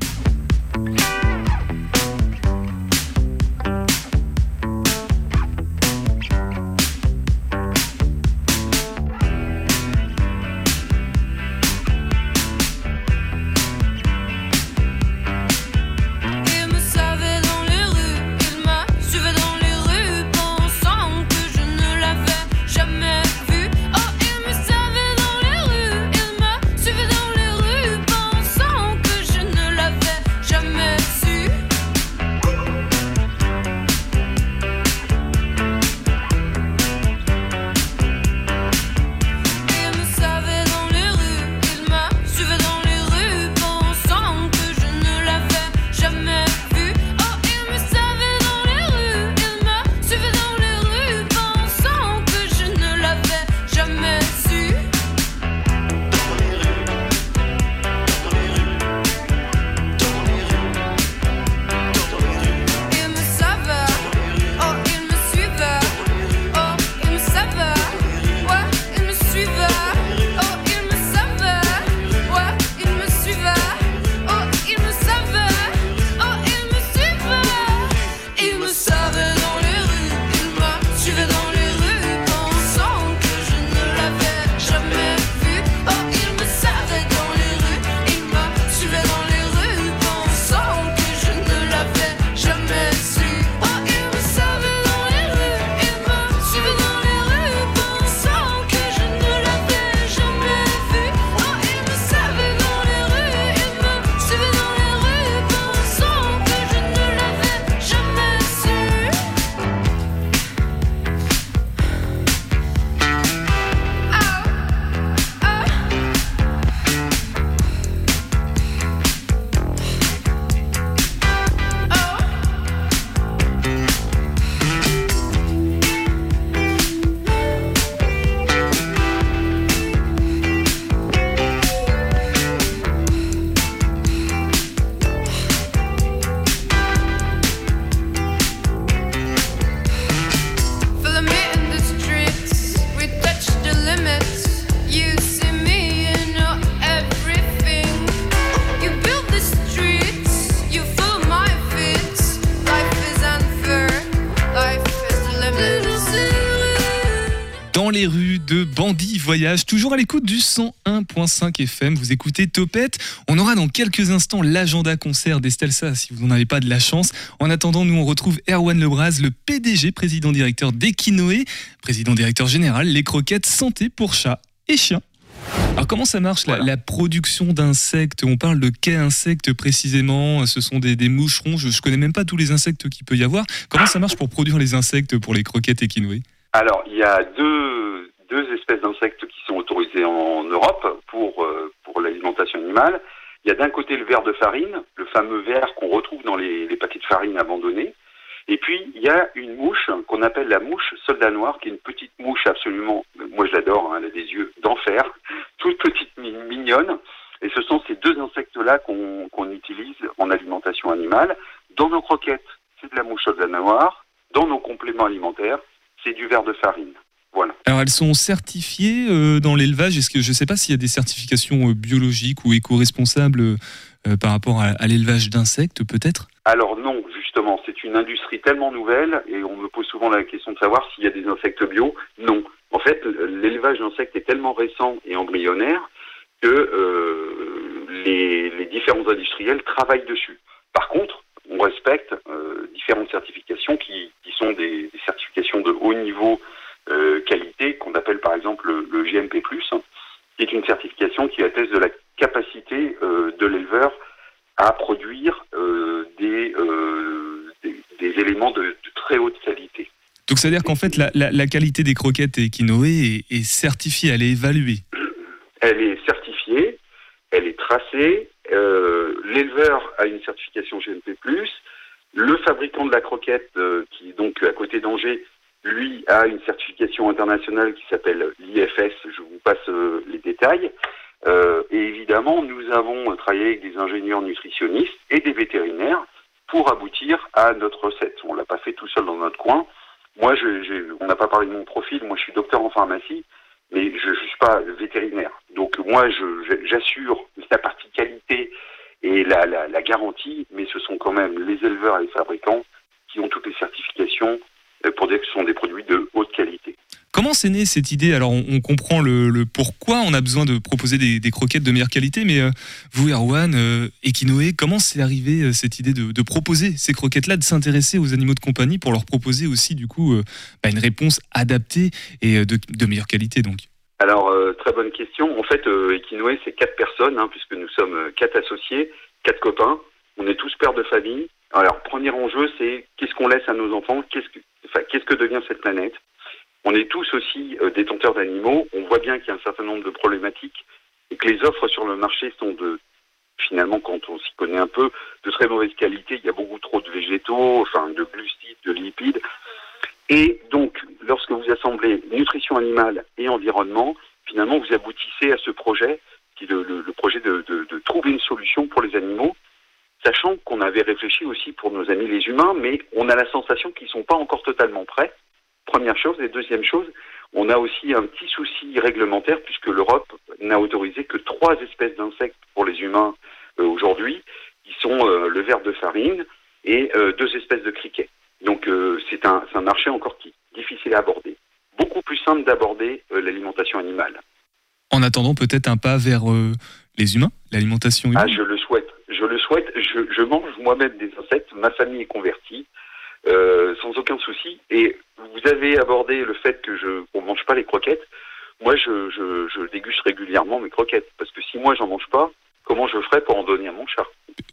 Voyage, 159.31 159.65
toujours 159.65 159.93
à 159.93 159.97
l'écoute 159.97 160.25
du 160.25 160.39
101.5 160.39 161.63
FM. 161.63 161.95
Vous 161.95 162.11
écoutez 162.11 162.49
Topette. 162.49 162.99
On 163.29 163.39
aura 163.39 163.55
dans 163.55 163.69
quelques 163.69 164.11
instants 164.11 164.43
l'agenda 164.43 164.97
concert 164.97 165.41
d'Estelsa 165.41 165.95
si 165.95 166.13
vous 166.13 166.27
n'en 166.27 166.35
avez 166.35 166.47
pas 166.47 166.59
de 166.59 166.69
la 166.69 166.81
chance. 166.81 167.13
En 167.39 167.49
attendant, 167.49 167.85
nous 167.85 167.95
on 167.95 168.05
retrouve 168.05 168.41
Erwan 168.51 168.81
Lebras, 168.81 169.21
le 169.23 169.31
PDG, 169.31 169.93
président 169.93 170.33
directeur 170.33 170.73
d'Equinoé, 170.73 171.45
président 171.81 172.15
directeur 172.15 172.49
général, 172.49 172.89
les 172.89 173.05
croquettes 173.05 173.47
santé 173.47 173.89
pour 173.89 174.15
chats 174.15 174.41
et 174.67 174.77
chiens. 174.77 175.01
Alors 175.75 175.87
comment 175.87 176.07
ça 176.07 176.19
marche 176.19 176.49
la, 176.49 176.59
la 176.59 176.77
production 176.77 177.53
d'insectes? 177.53 178.25
On 178.25 178.37
parle 178.37 178.59
de 178.59 178.73
quels 178.81 178.99
insectes 178.99 179.53
précisément 179.53 180.45
Ce 180.45 180.61
sont 180.61 180.81
des, 180.81 180.97
des 180.97 181.09
moucherons. 181.09 181.57
Je, 181.57 181.69
je 181.69 181.81
connais 181.81 181.97
même 181.97 182.13
pas 182.13 182.25
tous 182.25 182.37
les 182.37 182.51
insectes 182.51 182.89
qu'il 182.89 183.05
peut 183.05 183.17
y 183.17 183.23
avoir. 183.23 183.45
Comment 183.69 183.87
ça 183.87 184.01
marche 184.01 184.17
pour 184.17 184.29
produire 184.29 184.59
les 184.59 184.75
insectes 184.75 185.19
pour 185.19 185.35
les 185.35 185.45
croquettes 185.45 185.85
équinoées 185.85 186.25
Alors, 186.53 186.83
il 186.91 186.99
y 186.99 187.05
a 187.05 187.21
deux, 187.39 188.11
deux 188.31 188.53
espèces 188.55 188.81
d'insectes 188.81 189.27
qui 189.27 189.41
sont 189.47 189.57
autorisées 189.57 190.05
en 190.05 190.45
Europe 190.45 191.03
pour, 191.09 191.45
euh, 191.45 191.73
pour 191.83 192.01
l'alimentation 192.01 192.61
animale. 192.61 193.01
Il 193.45 193.49
y 193.49 193.51
a 193.51 193.57
d'un 193.57 193.71
côté 193.71 193.97
le 193.97 194.05
ver 194.05 194.23
de 194.23 194.33
farine, 194.35 194.83
le 194.97 195.05
fameux 195.07 195.41
ver 195.41 195.75
qu'on 195.75 195.89
retrouve 195.89 196.23
dans 196.23 196.37
les, 196.37 196.67
paquets 196.77 196.99
de 196.99 197.05
farine 197.05 197.39
abandonnés. 197.39 197.95
Et 198.49 198.57
puis, 198.57 198.91
il 198.95 199.03
y 199.03 199.09
a 199.09 199.29
une 199.35 199.57
mouche 199.57 199.91
qu'on 200.07 200.23
appelle 200.23 200.49
la 200.49 200.61
mouche 200.61 200.95
soldat 201.07 201.31
noir, 201.31 201.59
qui 201.59 201.69
est 201.69 201.73
une 201.73 201.79
petite 201.79 202.13
mouche 202.19 202.47
absolument, 202.47 203.05
moi 203.31 203.47
je 203.47 203.53
l'adore, 203.53 203.93
hein, 203.93 203.99
elle 203.99 204.07
a 204.07 204.11
des 204.11 204.25
yeux 204.25 204.53
d'enfer, 204.63 205.03
toute 205.59 205.79
petite, 205.79 206.17
mi- 206.17 206.33
mignonne. 206.33 206.99
Et 207.43 207.49
ce 207.55 207.63
sont 207.63 207.83
ces 207.87 207.95
deux 207.97 208.19
insectes-là 208.19 208.79
qu'on 208.79 209.51
utilise 209.51 209.97
en 210.19 210.31
alimentation 210.31 210.91
animale. 210.91 211.37
Dans 211.77 211.89
nos 211.89 212.03
croquettes, 212.03 212.45
c'est 212.81 212.91
de 212.91 212.97
la 212.97 213.03
mouche 213.03 213.25
soldat 213.25 213.47
noir. 213.47 214.05
Dans 214.33 214.47
nos 214.47 214.59
compléments 214.59 215.07
alimentaires, 215.07 215.59
c'est 216.05 216.13
du 216.13 216.27
ver 216.27 216.43
de 216.43 216.53
farine. 216.55 216.95
Voilà. 217.33 217.55
Alors 217.67 217.81
elles 217.81 217.89
sont 217.89 218.15
certifiées 218.15 219.07
euh, 219.09 219.41
dans 219.41 219.55
l'élevage. 219.55 219.97
Est-ce 219.97 220.11
que 220.11 220.21
je 220.21 220.31
ne 220.31 220.35
sais 220.35 220.47
pas 220.47 220.57
s'il 220.57 220.73
y 220.73 220.75
a 220.75 220.79
des 220.79 220.89
certifications 220.89 221.71
euh, 221.71 221.75
biologiques 221.75 222.45
ou 222.45 222.53
éco-responsables 222.53 223.41
euh, 223.41 224.17
par 224.21 224.33
rapport 224.33 224.61
à, 224.61 224.71
à 224.79 224.87
l'élevage 224.87 225.31
d'insectes 225.31 225.85
peut-être? 225.85 226.29
Alors 226.45 226.77
non, 226.77 227.05
justement, 227.15 227.61
c'est 227.65 227.85
une 227.85 227.97
industrie 227.97 228.41
tellement 228.41 228.73
nouvelle 228.73 229.23
et 229.29 229.45
on 229.45 229.57
me 229.57 229.69
pose 229.69 229.87
souvent 229.87 230.11
la 230.11 230.25
question 230.25 230.53
de 230.53 230.59
savoir 230.59 230.89
s'il 230.95 231.05
y 231.05 231.07
a 231.07 231.11
des 231.11 231.27
insectes 231.27 231.65
bio. 231.69 231.95
Non. 232.19 232.43
En 232.73 232.79
fait, 232.79 233.01
l'élevage 233.43 233.79
d'insectes 233.79 234.17
est 234.17 234.27
tellement 234.27 234.53
récent 234.53 234.97
et 235.05 235.17
embryonnaire 235.17 235.83
que 236.41 236.57
les, 238.05 238.51
les 238.51 238.67
différents 238.67 239.07
industriels 239.09 239.63
travaillent 239.63 240.07
dessus. 240.07 240.39
Par 240.73 240.89
contre, 240.89 241.23
on 241.51 241.59
respecte 241.59 242.15
différentes 242.73 243.11
certifications 243.11 243.77
qui, 243.77 244.11
qui 244.25 244.33
sont 244.39 244.53
des, 244.53 244.89
des 244.93 245.01
certifications 245.05 245.61
de 245.61 245.73
haut 245.73 245.95
niveau 245.95 246.40
euh, 246.90 247.20
qualité 247.20 247.76
qu'on 247.76 247.92
appelle 247.94 248.18
par 248.20 248.35
exemple 248.35 248.66
le, 248.68 248.88
le 248.90 249.03
GMP+, 249.05 249.42
qui 250.37 250.42
est 250.44 250.53
une 250.53 250.64
certification 250.64 251.29
qui 251.29 251.42
atteste 251.42 251.72
de 251.72 251.79
la 251.79 251.88
capacité 252.16 252.96
euh, 253.03 253.33
de 253.38 253.46
l'éleveur 253.46 253.92
à 254.57 254.72
produire 254.72 255.44
euh, 255.55 256.05
des, 256.18 256.53
des, 257.62 257.76
des 257.98 258.20
éléments 258.20 258.50
de, 258.50 258.62
de 258.62 258.90
très 258.94 259.18
haute 259.18 259.38
qualité. 259.44 259.88
Donc 260.29 260.38
c'est 260.38 260.48
à 260.48 260.50
dire 260.50 260.62
qu'en 260.62 260.76
fait 260.76 260.96
la, 260.96 261.11
la- 261.14 261.31
la 261.31 261.46
qualité 261.46 261.83
des 261.83 261.94
croquettes 261.94 262.38
équinoées 262.38 263.24
est, 263.31 263.37
est 263.37 263.44
certifiée, 263.44 264.11
elle 264.11 264.22
est 264.22 264.31
évaluée. 264.33 264.79
Elle 265.61 265.81
est 265.81 265.98
certifiée, 266.07 266.79
elle 267.31 267.46
est 267.46 267.59
tracée, 267.59 268.29
l'éleveur 269.24 269.92
a 269.98 270.07
une 270.07 270.22
certification 270.22 270.79
GMP+, 270.79 271.16
le 272.14 272.37
fabricant 272.38 272.87
de 272.87 272.92
la 272.92 273.00
croquette, 273.00 273.50
qui 273.90 274.11
est 274.11 274.16
donc 274.16 274.42
à 274.42 274.53
côté 274.53 274.81
d'Angers, 274.81 275.24
lui 275.64 276.05
a 276.09 276.27
une 276.27 276.40
certification 276.40 277.11
internationale 277.11 277.75
qui 277.75 277.85
s'appelle 277.90 278.33
l'IFS, 278.38 278.94
je 279.05 279.23
vous 279.23 279.38
passe 279.44 279.68
euh, 279.68 280.03
les 280.09 280.18
détails. 280.18 280.70
Euh, 281.27 281.62
et 281.70 281.79
évidemment, 281.79 282.42
nous 282.42 282.70
avons 282.73 283.14
travaillé 283.16 283.46
avec 283.46 283.62
des 283.62 283.77
ingénieurs 283.77 284.23
nutritionnistes 284.23 284.99
et 285.11 285.20
des 285.20 285.33
vétérinaires 285.33 286.05
pour 286.49 286.70
aboutir 286.73 287.29
à 287.35 287.53
notre 287.53 287.85
recette. 287.85 288.16
On 288.25 288.35
l'a 288.35 288.44
pas 288.44 288.59
fait 288.59 288.73
tout 288.73 288.88
seul 288.88 289.05
dans 289.05 289.16
notre 289.16 289.38
coin. 289.38 289.66
Moi, 290.20 290.35
je, 290.35 290.96
on 291.01 291.07
n'a 291.07 291.16
pas 291.16 291.29
parlé 291.29 291.46
de 291.46 291.53
mon 291.53 291.64
profil. 291.64 292.03
Moi, 292.05 292.16
je 292.16 292.23
suis 292.23 292.33
docteur 292.33 292.62
en 292.62 292.70
pharmacie, 292.70 293.25
mais 293.70 293.92
je 293.96 294.09
ne 294.09 294.14
suis 294.14 294.38
pas 294.40 294.61
vétérinaire. 294.79 295.31
Donc, 295.55 295.79
moi, 295.79 296.09
j'assure 296.64 297.25
la 297.51 297.59
partie 297.59 297.88
qualité 297.90 298.51
et 299.03 299.25
la, 299.25 299.83
garantie, 299.83 300.46
mais 300.51 300.66
ce 300.73 300.79
sont 300.81 300.99
quand 300.99 301.12
même 301.12 301.38
les 301.46 301.64
éleveurs 301.64 301.99
et 301.99 302.03
les 302.03 302.09
fabricants 302.09 302.64
qui 303.09 303.20
ont 303.20 303.29
toutes 303.29 303.46
les 303.46 303.55
certifications 303.55 304.38
pour 304.97 305.09
dire 305.09 305.21
que 305.21 305.27
ce 305.27 305.33
sont 305.33 305.45
des 305.45 305.55
produits 305.55 305.85
de 305.88 306.09
haute 306.14 306.33
qualité. 306.33 306.77
Comment 307.12 307.35
c'est 307.35 307.51
né 307.51 307.64
cette 307.64 307.90
idée? 307.90 308.14
Alors 308.14 308.31
on, 308.31 308.45
on 308.49 308.61
comprend 308.61 309.01
le, 309.01 309.31
le 309.31 309.45
pourquoi 309.45 309.97
on 310.07 310.14
a 310.14 310.21
besoin 310.21 310.45
de 310.45 310.59
proposer 310.59 310.97
des, 310.97 311.19
des 311.19 311.31
croquettes 311.31 311.64
de 311.64 311.73
meilleure 311.73 311.88
qualité, 311.88 312.25
mais 312.25 312.40
euh, 312.40 312.51
vous 312.93 313.09
Erwan, 313.11 313.53
euh, 313.55 313.88
Equinoé, 314.05 314.53
comment 314.53 314.79
c'est 314.79 315.03
arrivé 315.03 315.43
euh, 315.43 315.53
cette 315.53 315.81
idée 315.81 315.93
de, 315.93 316.12
de 316.12 316.23
proposer 316.23 316.77
ces 316.77 316.93
croquettes-là, 316.93 317.37
de 317.37 317.43
s'intéresser 317.43 317.99
aux 317.99 318.14
animaux 318.14 318.35
de 318.35 318.40
compagnie 318.40 318.79
pour 318.79 318.93
leur 318.93 319.05
proposer 319.05 319.47
aussi 319.47 319.75
du 319.75 319.88
coup 319.88 320.14
euh, 320.14 320.23
bah, 320.62 320.71
une 320.71 320.79
réponse 320.79 321.21
adaptée 321.33 321.90
et 322.23 322.38
euh, 322.38 322.45
de, 322.45 322.59
de 322.69 322.87
meilleure 322.87 323.09
qualité 323.09 323.43
donc? 323.43 323.59
Alors, 323.99 324.31
euh, 324.31 324.55
très 324.55 324.73
bonne 324.73 324.90
question. 324.93 325.38
En 325.38 325.43
fait, 325.43 325.66
euh, 325.66 325.95
Equinoé, 325.95 326.40
c'est 326.43 326.53
quatre 326.53 326.75
personnes, 326.75 327.19
hein, 327.19 327.29
puisque 327.31 327.53
nous 327.53 327.69
sommes 327.69 327.93
euh, 327.93 328.11
quatre 328.16 328.38
associés, 328.38 328.90
quatre 329.25 329.40
copains. 329.40 329.79
On 330.16 330.27
est 330.27 330.37
tous 330.37 330.55
pères 330.59 330.73
de 330.73 330.85
famille. 330.85 331.29
Alors, 331.53 331.81
premier 331.83 332.11
enjeu, 332.11 332.51
c'est 332.59 332.87
qu'est-ce 332.97 333.15
qu'on 333.15 333.29
laisse 333.29 333.49
à 333.49 333.53
nos 333.55 333.75
enfants 333.75 334.03
Qu'est-ce 334.11 334.29
que, 334.29 334.39
enfin, 334.67 334.81
qu'est-ce 334.89 335.05
que 335.05 335.15
devient 335.17 335.41
cette 335.49 335.61
planète 335.61 335.95
On 336.65 336.75
est 336.75 336.89
tous 336.89 337.13
aussi 337.15 337.59
euh, 337.61 337.71
détenteurs 337.71 338.15
d'animaux. 338.15 338.69
On 338.73 338.83
voit 338.85 338.99
bien 339.01 339.19
qu'il 339.19 339.29
y 339.29 339.31
a 339.33 339.35
un 339.35 339.43
certain 339.45 339.65
nombre 339.65 339.85
de 339.85 339.91
problématiques 339.91 340.65
et 341.11 341.17
que 341.17 341.27
les 341.29 341.43
offres 341.45 341.67
sur 341.69 341.85
le 341.87 341.97
marché 341.97 342.33
sont 342.39 342.53
de, 342.53 342.79
finalement, 343.39 343.81
quand 343.81 344.09
on 344.09 344.19
s'y 344.19 344.33
connaît 344.37 344.59
un 344.59 344.69
peu, 344.69 344.91
de 345.25 345.31
très 345.33 345.49
mauvaise 345.49 345.75
qualité. 345.75 346.21
Il 346.23 346.25
y 346.27 346.29
a 346.29 346.33
beaucoup 346.33 346.59
trop 346.61 346.81
de 346.81 346.91
végétaux, 346.91 347.63
enfin, 347.63 347.89
de 347.91 348.05
glucides, 348.05 348.57
de 348.65 348.73
lipides. 348.73 349.21
Et 350.09 350.41
donc, 350.51 350.79
lorsque 351.03 351.31
vous 351.33 351.51
assemblez 351.51 352.01
nutrition 352.13 352.57
animale 352.57 353.05
et 353.19 353.29
environnement, 353.29 353.97
finalement, 354.27 354.59
vous 354.59 354.73
aboutissez 354.73 355.33
à 355.33 355.37
ce 355.39 355.51
projet, 355.51 356.01
qui 356.37 356.45
est 356.45 356.51
le, 356.51 356.85
projet 356.97 357.21
de, 357.21 357.45
de- 357.49 357.65
de 357.69 357.79
trouver 357.81 358.11
une 358.13 358.21
solution 358.21 358.67
pour 358.69 358.83
les 358.83 358.95
animaux, 358.97 359.35
qu'on 360.61 360.66
avait 360.66 360.83
réfléchi 360.83 361.25
aussi 361.25 361.53
pour 361.53 361.70
nos 361.73 361.90
amis 361.90 362.07
les 362.07 362.23
humains, 362.27 362.55
mais 362.55 362.81
on 362.94 363.09
a 363.09 363.16
la 363.16 363.31
sensation 363.31 363.73
qu'ils 363.73 363.87
ne 363.87 363.90
sont 363.90 364.03
pas 364.03 364.14
encore 364.14 364.42
totalement 364.42 364.85
prêts. 364.85 365.12
Première 365.66 365.96
chose. 365.96 366.16
Et 366.20 366.29
deuxième 366.29 366.64
chose, 366.64 366.87
on 367.33 367.49
a 367.49 367.57
aussi 367.57 367.94
un 367.94 368.03
petit 368.03 368.29
souci 368.29 368.79
réglementaire, 368.79 369.40
puisque 369.42 369.66
l'Europe 369.66 370.12
n'a 370.40 370.59
autorisé 370.59 371.05
que 371.05 371.16
trois 371.18 371.55
espèces 371.62 371.96
d'insectes 371.96 372.37
pour 372.55 372.64
les 372.64 372.79
humains 372.81 373.14
euh, 373.59 373.64
aujourd'hui, 373.64 374.23
qui 374.64 374.75
sont 374.81 375.07
euh, 375.07 375.29
le 375.29 375.40
ver 375.42 375.61
de 375.62 375.73
farine 375.73 376.25
et 376.64 376.90
euh, 376.94 377.12
deux 377.12 377.35
espèces 377.37 377.62
de 377.62 377.70
criquets. 377.70 378.09
Donc 378.44 378.68
c'est 379.11 379.27
un, 379.27 379.44
marché 379.61 379.90
encore 379.90 380.16
qui 380.16 380.33
difficile 380.55 380.94
à 380.94 380.99
aborder. 380.99 381.37
Beaucoup 381.79 382.01
plus 382.01 382.16
simple 382.25 382.42
d'aborder 382.44 383.03
l'alimentation 383.11 383.79
animale. 383.79 384.18
En 384.90 385.03
attendant 385.03 385.35
peut-être 385.35 385.68
un 385.68 385.77
pas 385.77 385.99
vers 385.99 386.23
les 386.96 387.16
humains, 387.16 387.31
l'alimentation 387.53 388.09
humaine? 388.09 388.25
Ah, 388.25 388.33
je 388.35 388.40
le 388.40 388.57
souhaite. 388.57 388.88
Je 389.11 389.27
le 389.27 389.38
souhaite. 389.38 389.69
Je, 389.81 390.23
mange 390.23 390.57
moi-même 390.59 390.97
des 390.99 391.11
insectes. 391.19 391.53
Ma 391.55 391.71
famille 391.71 392.03
est 392.03 392.07
convertie. 392.07 392.66
euh, 393.27 393.75
sans 393.83 393.97
aucun 393.99 394.19
souci. 394.19 394.61
Et 394.71 394.97
vous 395.19 395.51
avez 395.51 395.79
abordé 395.79 396.25
le 396.25 396.35
fait 396.35 396.61
que 396.62 396.77
je 396.77 397.05
on 397.14 397.21
mange 397.21 397.45
pas 397.47 397.55
les 397.55 397.64
croquettes. 397.64 398.07
Moi, 398.62 398.77
je, 398.77 399.11
je, 399.11 399.49
je 399.49 399.71
déguste 399.71 400.01
régulièrement 400.03 400.61
mes 400.61 400.71
croquettes 400.71 401.09
parce 401.19 401.31
que 401.31 401.43
si 401.43 401.59
moi 401.59 401.75
j'en 401.75 401.87
mange 401.87 402.07
pas, 402.11 402.31
comment 402.64 402.87
je 402.88 403.01
ferais 403.03 403.23
pour 403.23 403.37
en 403.37 403.45
donner 403.45 403.69
à 403.69 403.73
mon 403.73 403.87
chat? 403.87 404.07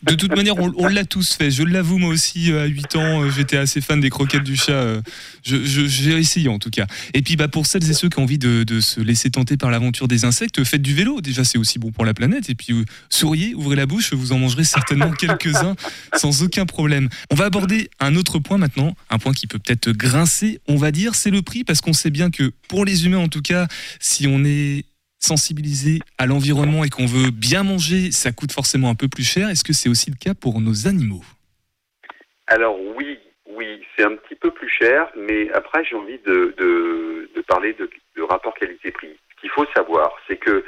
De 0.08 0.16
toute 0.16 0.36
manière, 0.36 0.58
on, 0.58 0.72
on 0.78 0.88
l'a 0.88 1.06
tous 1.06 1.34
fait. 1.34 1.52
Je 1.52 1.64
l'avoue, 1.64 1.98
moi 1.98 2.10
aussi, 2.10 2.52
euh, 2.52 2.64
à 2.64 2.66
8 2.66 2.96
ans, 2.96 3.24
euh, 3.24 3.30
j'étais 3.30 3.58
assez 3.58 3.82
fan 3.82 4.00
des 4.00 4.10
croquettes 4.10 4.44
du 4.44 4.56
chat. 4.56 4.72
euh, 4.72 5.02
je- 5.46 5.64
je- 5.66 5.86
J'ai 5.86 6.18
essayé 6.18 6.48
en 6.50 6.60
tout 6.60 6.70
cas. 6.70 6.86
Et 7.14 7.22
puis, 7.22 7.36
bah, 7.36 7.48
pour 7.48 7.66
celles 7.66 7.90
et 7.90 7.94
ceux 7.94 8.10
qui 8.10 8.20
ont 8.20 8.24
envie 8.24 8.38
de, 8.38 8.64
de 8.64 8.80
se 8.80 9.00
laisser 9.02 9.30
tenter 9.30 9.58
par 9.58 9.70
l'aventure 9.72 10.08
des 10.08 10.26
insectes, 10.26 10.64
faites 10.64 10.82
du 10.82 10.94
vélo. 10.94 11.22
Déjà, 11.22 11.44
c'est 11.44 11.58
aussi 11.58 11.80
bon 11.80 11.92
pour 11.92 12.06
la 12.06 12.14
planète. 12.14 12.50
Et 12.50 12.56
puis, 12.56 12.74
souriez, 13.10 13.54
ouvrez 13.56 13.76
la 13.76 13.86
bouche, 13.86 14.14
vous 14.14 14.32
en 14.32 14.40
mangerez 14.40 14.64
certainement 14.64 15.12
quelques-uns 15.20 15.76
sans 16.16 16.44
aucun 16.44 16.66
problème. 16.66 17.10
On 17.32 17.36
va 17.36 17.46
aborder 17.46 17.90
un 18.00 18.16
autre 18.16 18.40
point 18.40 18.58
maintenant, 18.58 18.96
un 19.10 19.18
point 19.20 19.34
qui 19.34 19.48
peut 19.48 19.60
peut-être 19.60 19.92
grincer, 19.92 20.60
on 20.68 20.78
va 20.78 20.92
dire, 20.92 21.16
c'est 21.16 21.32
le 21.32 21.42
prix, 21.42 21.64
parce 21.64 21.82
qu'on 21.82 21.94
sait 21.94 22.10
bien 22.12 22.30
que 22.32 22.52
pour 22.68 22.86
les 22.86 23.06
humains, 23.06 23.18
en 23.20 23.28
tout 23.30 23.42
cas, 23.42 23.68
si 24.00 24.28
on 24.28 24.44
est 24.46 24.86
sensibilisé 25.20 26.00
à 26.18 26.26
l'environnement 26.26 26.84
et 26.84 26.90
qu'on 26.90 27.06
veut 27.06 27.32
bien 27.32 27.64
manger, 27.64 28.12
ça 28.12 28.32
coûte 28.32 28.52
forcément 28.52 28.90
un 28.90 28.96
peu 28.96 29.08
plus 29.08 29.24
cher. 29.24 29.50
Est-ce 29.50 29.64
que 29.64 29.74
c'est 29.74 29.90
aussi 29.90 30.12
le 30.12 30.18
cas 30.18 30.34
pour 30.34 30.62
nos 30.62 30.88
animaux? 30.88 31.24
Alors 32.48 32.80
oui, 32.96 33.20
oui, 33.50 33.84
c'est 33.96 34.04
un 34.04 34.16
petit 34.16 34.36
peu 34.36 34.52
plus 34.52 34.70
cher, 34.70 35.10
mais 35.18 35.52
après 35.52 35.84
j'ai 35.84 35.96
envie 35.96 36.20
de, 36.26 36.56
parler 37.48 37.74
de, 37.74 37.90
rapport 38.22 38.54
qualité-prix. 38.56 39.16
Ce 39.36 39.42
qu'il 39.42 39.50
faut 39.50 39.66
savoir, 39.74 40.12
c'est 40.28 40.36
que 40.38 40.64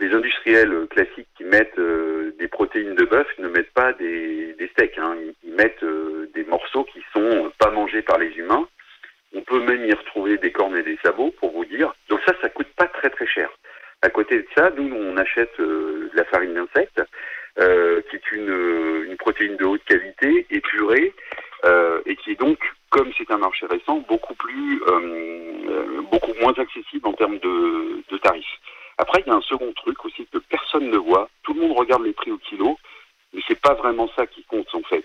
les 0.00 0.10
industriels 0.12 0.86
classiques 0.90 1.28
qui 1.36 1.44
mettent 1.44 1.78
euh, 1.78 2.34
des 2.38 2.48
protéines 2.48 2.94
de 2.94 3.04
bœuf 3.04 3.26
ne 3.38 3.48
mettent 3.48 3.72
pas 3.72 3.92
des, 3.92 4.56
steaks, 4.72 4.98
hein. 4.98 5.14
ils, 5.44 5.52
mettent 5.52 5.82
euh, 5.82 6.30
des 6.34 6.44
morceaux 6.44 6.84
qui 6.84 7.00
sont 7.12 7.52
pas 7.58 7.70
mangés 7.70 8.02
par 8.02 8.18
les 8.18 8.30
humains. 8.30 8.66
On 9.34 9.42
peut 9.42 9.60
même 9.60 9.84
y 9.84 9.92
retrouver 9.92 10.38
des 10.38 10.50
cornes 10.50 10.76
et 10.76 10.82
des 10.82 10.98
sabots, 11.04 11.34
pour 11.38 11.52
vous 11.52 11.64
dire. 11.64 11.94
Donc 12.08 12.20
ça. 12.26 12.34
Nous, 14.76 14.92
on 14.94 15.16
achète 15.16 15.58
euh, 15.60 16.10
de 16.12 16.16
la 16.16 16.24
farine 16.24 16.54
d'insectes, 16.54 17.02
euh, 17.58 18.00
qui 18.10 18.16
est 18.16 18.32
une, 18.32 18.50
euh, 18.50 19.04
une 19.06 19.16
protéine 19.16 19.56
de 19.56 19.64
haute 19.64 19.84
qualité, 19.84 20.46
épurée, 20.50 21.12
et 22.04 22.16
qui 22.16 22.32
est 22.32 22.38
donc, 22.38 22.58
comme 22.90 23.10
c'est 23.16 23.30
un 23.30 23.38
marché 23.38 23.64
récent, 23.64 24.04
beaucoup 24.06 24.34
plus, 24.34 24.82
beaucoup 26.10 26.34
moins 26.40 26.52
accessible 26.58 27.08
en 27.08 27.14
termes 27.14 27.38
de, 27.38 28.02
de 28.10 28.18
tarifs. 28.18 28.60
Après, 28.98 29.22
il 29.24 29.28
y 29.28 29.30
a 29.30 29.34
un 29.34 29.40
second 29.40 29.72
truc 29.72 30.04
aussi 30.04 30.26
que 30.30 30.38
personne 30.38 30.90
ne 30.90 30.98
voit. 30.98 31.30
Tout 31.42 31.54
le 31.54 31.62
monde 31.62 31.78
regarde 31.78 32.04
les 32.04 32.12
prix 32.12 32.30
au 32.32 32.36
kilo, 32.36 32.76
mais 33.32 33.40
c'est 33.48 33.60
pas 33.60 33.72
vraiment 33.72 34.10
ça 34.14 34.26
qui 34.26 34.44
compte 34.44 34.72
en 34.74 34.82
fait. 34.82 35.04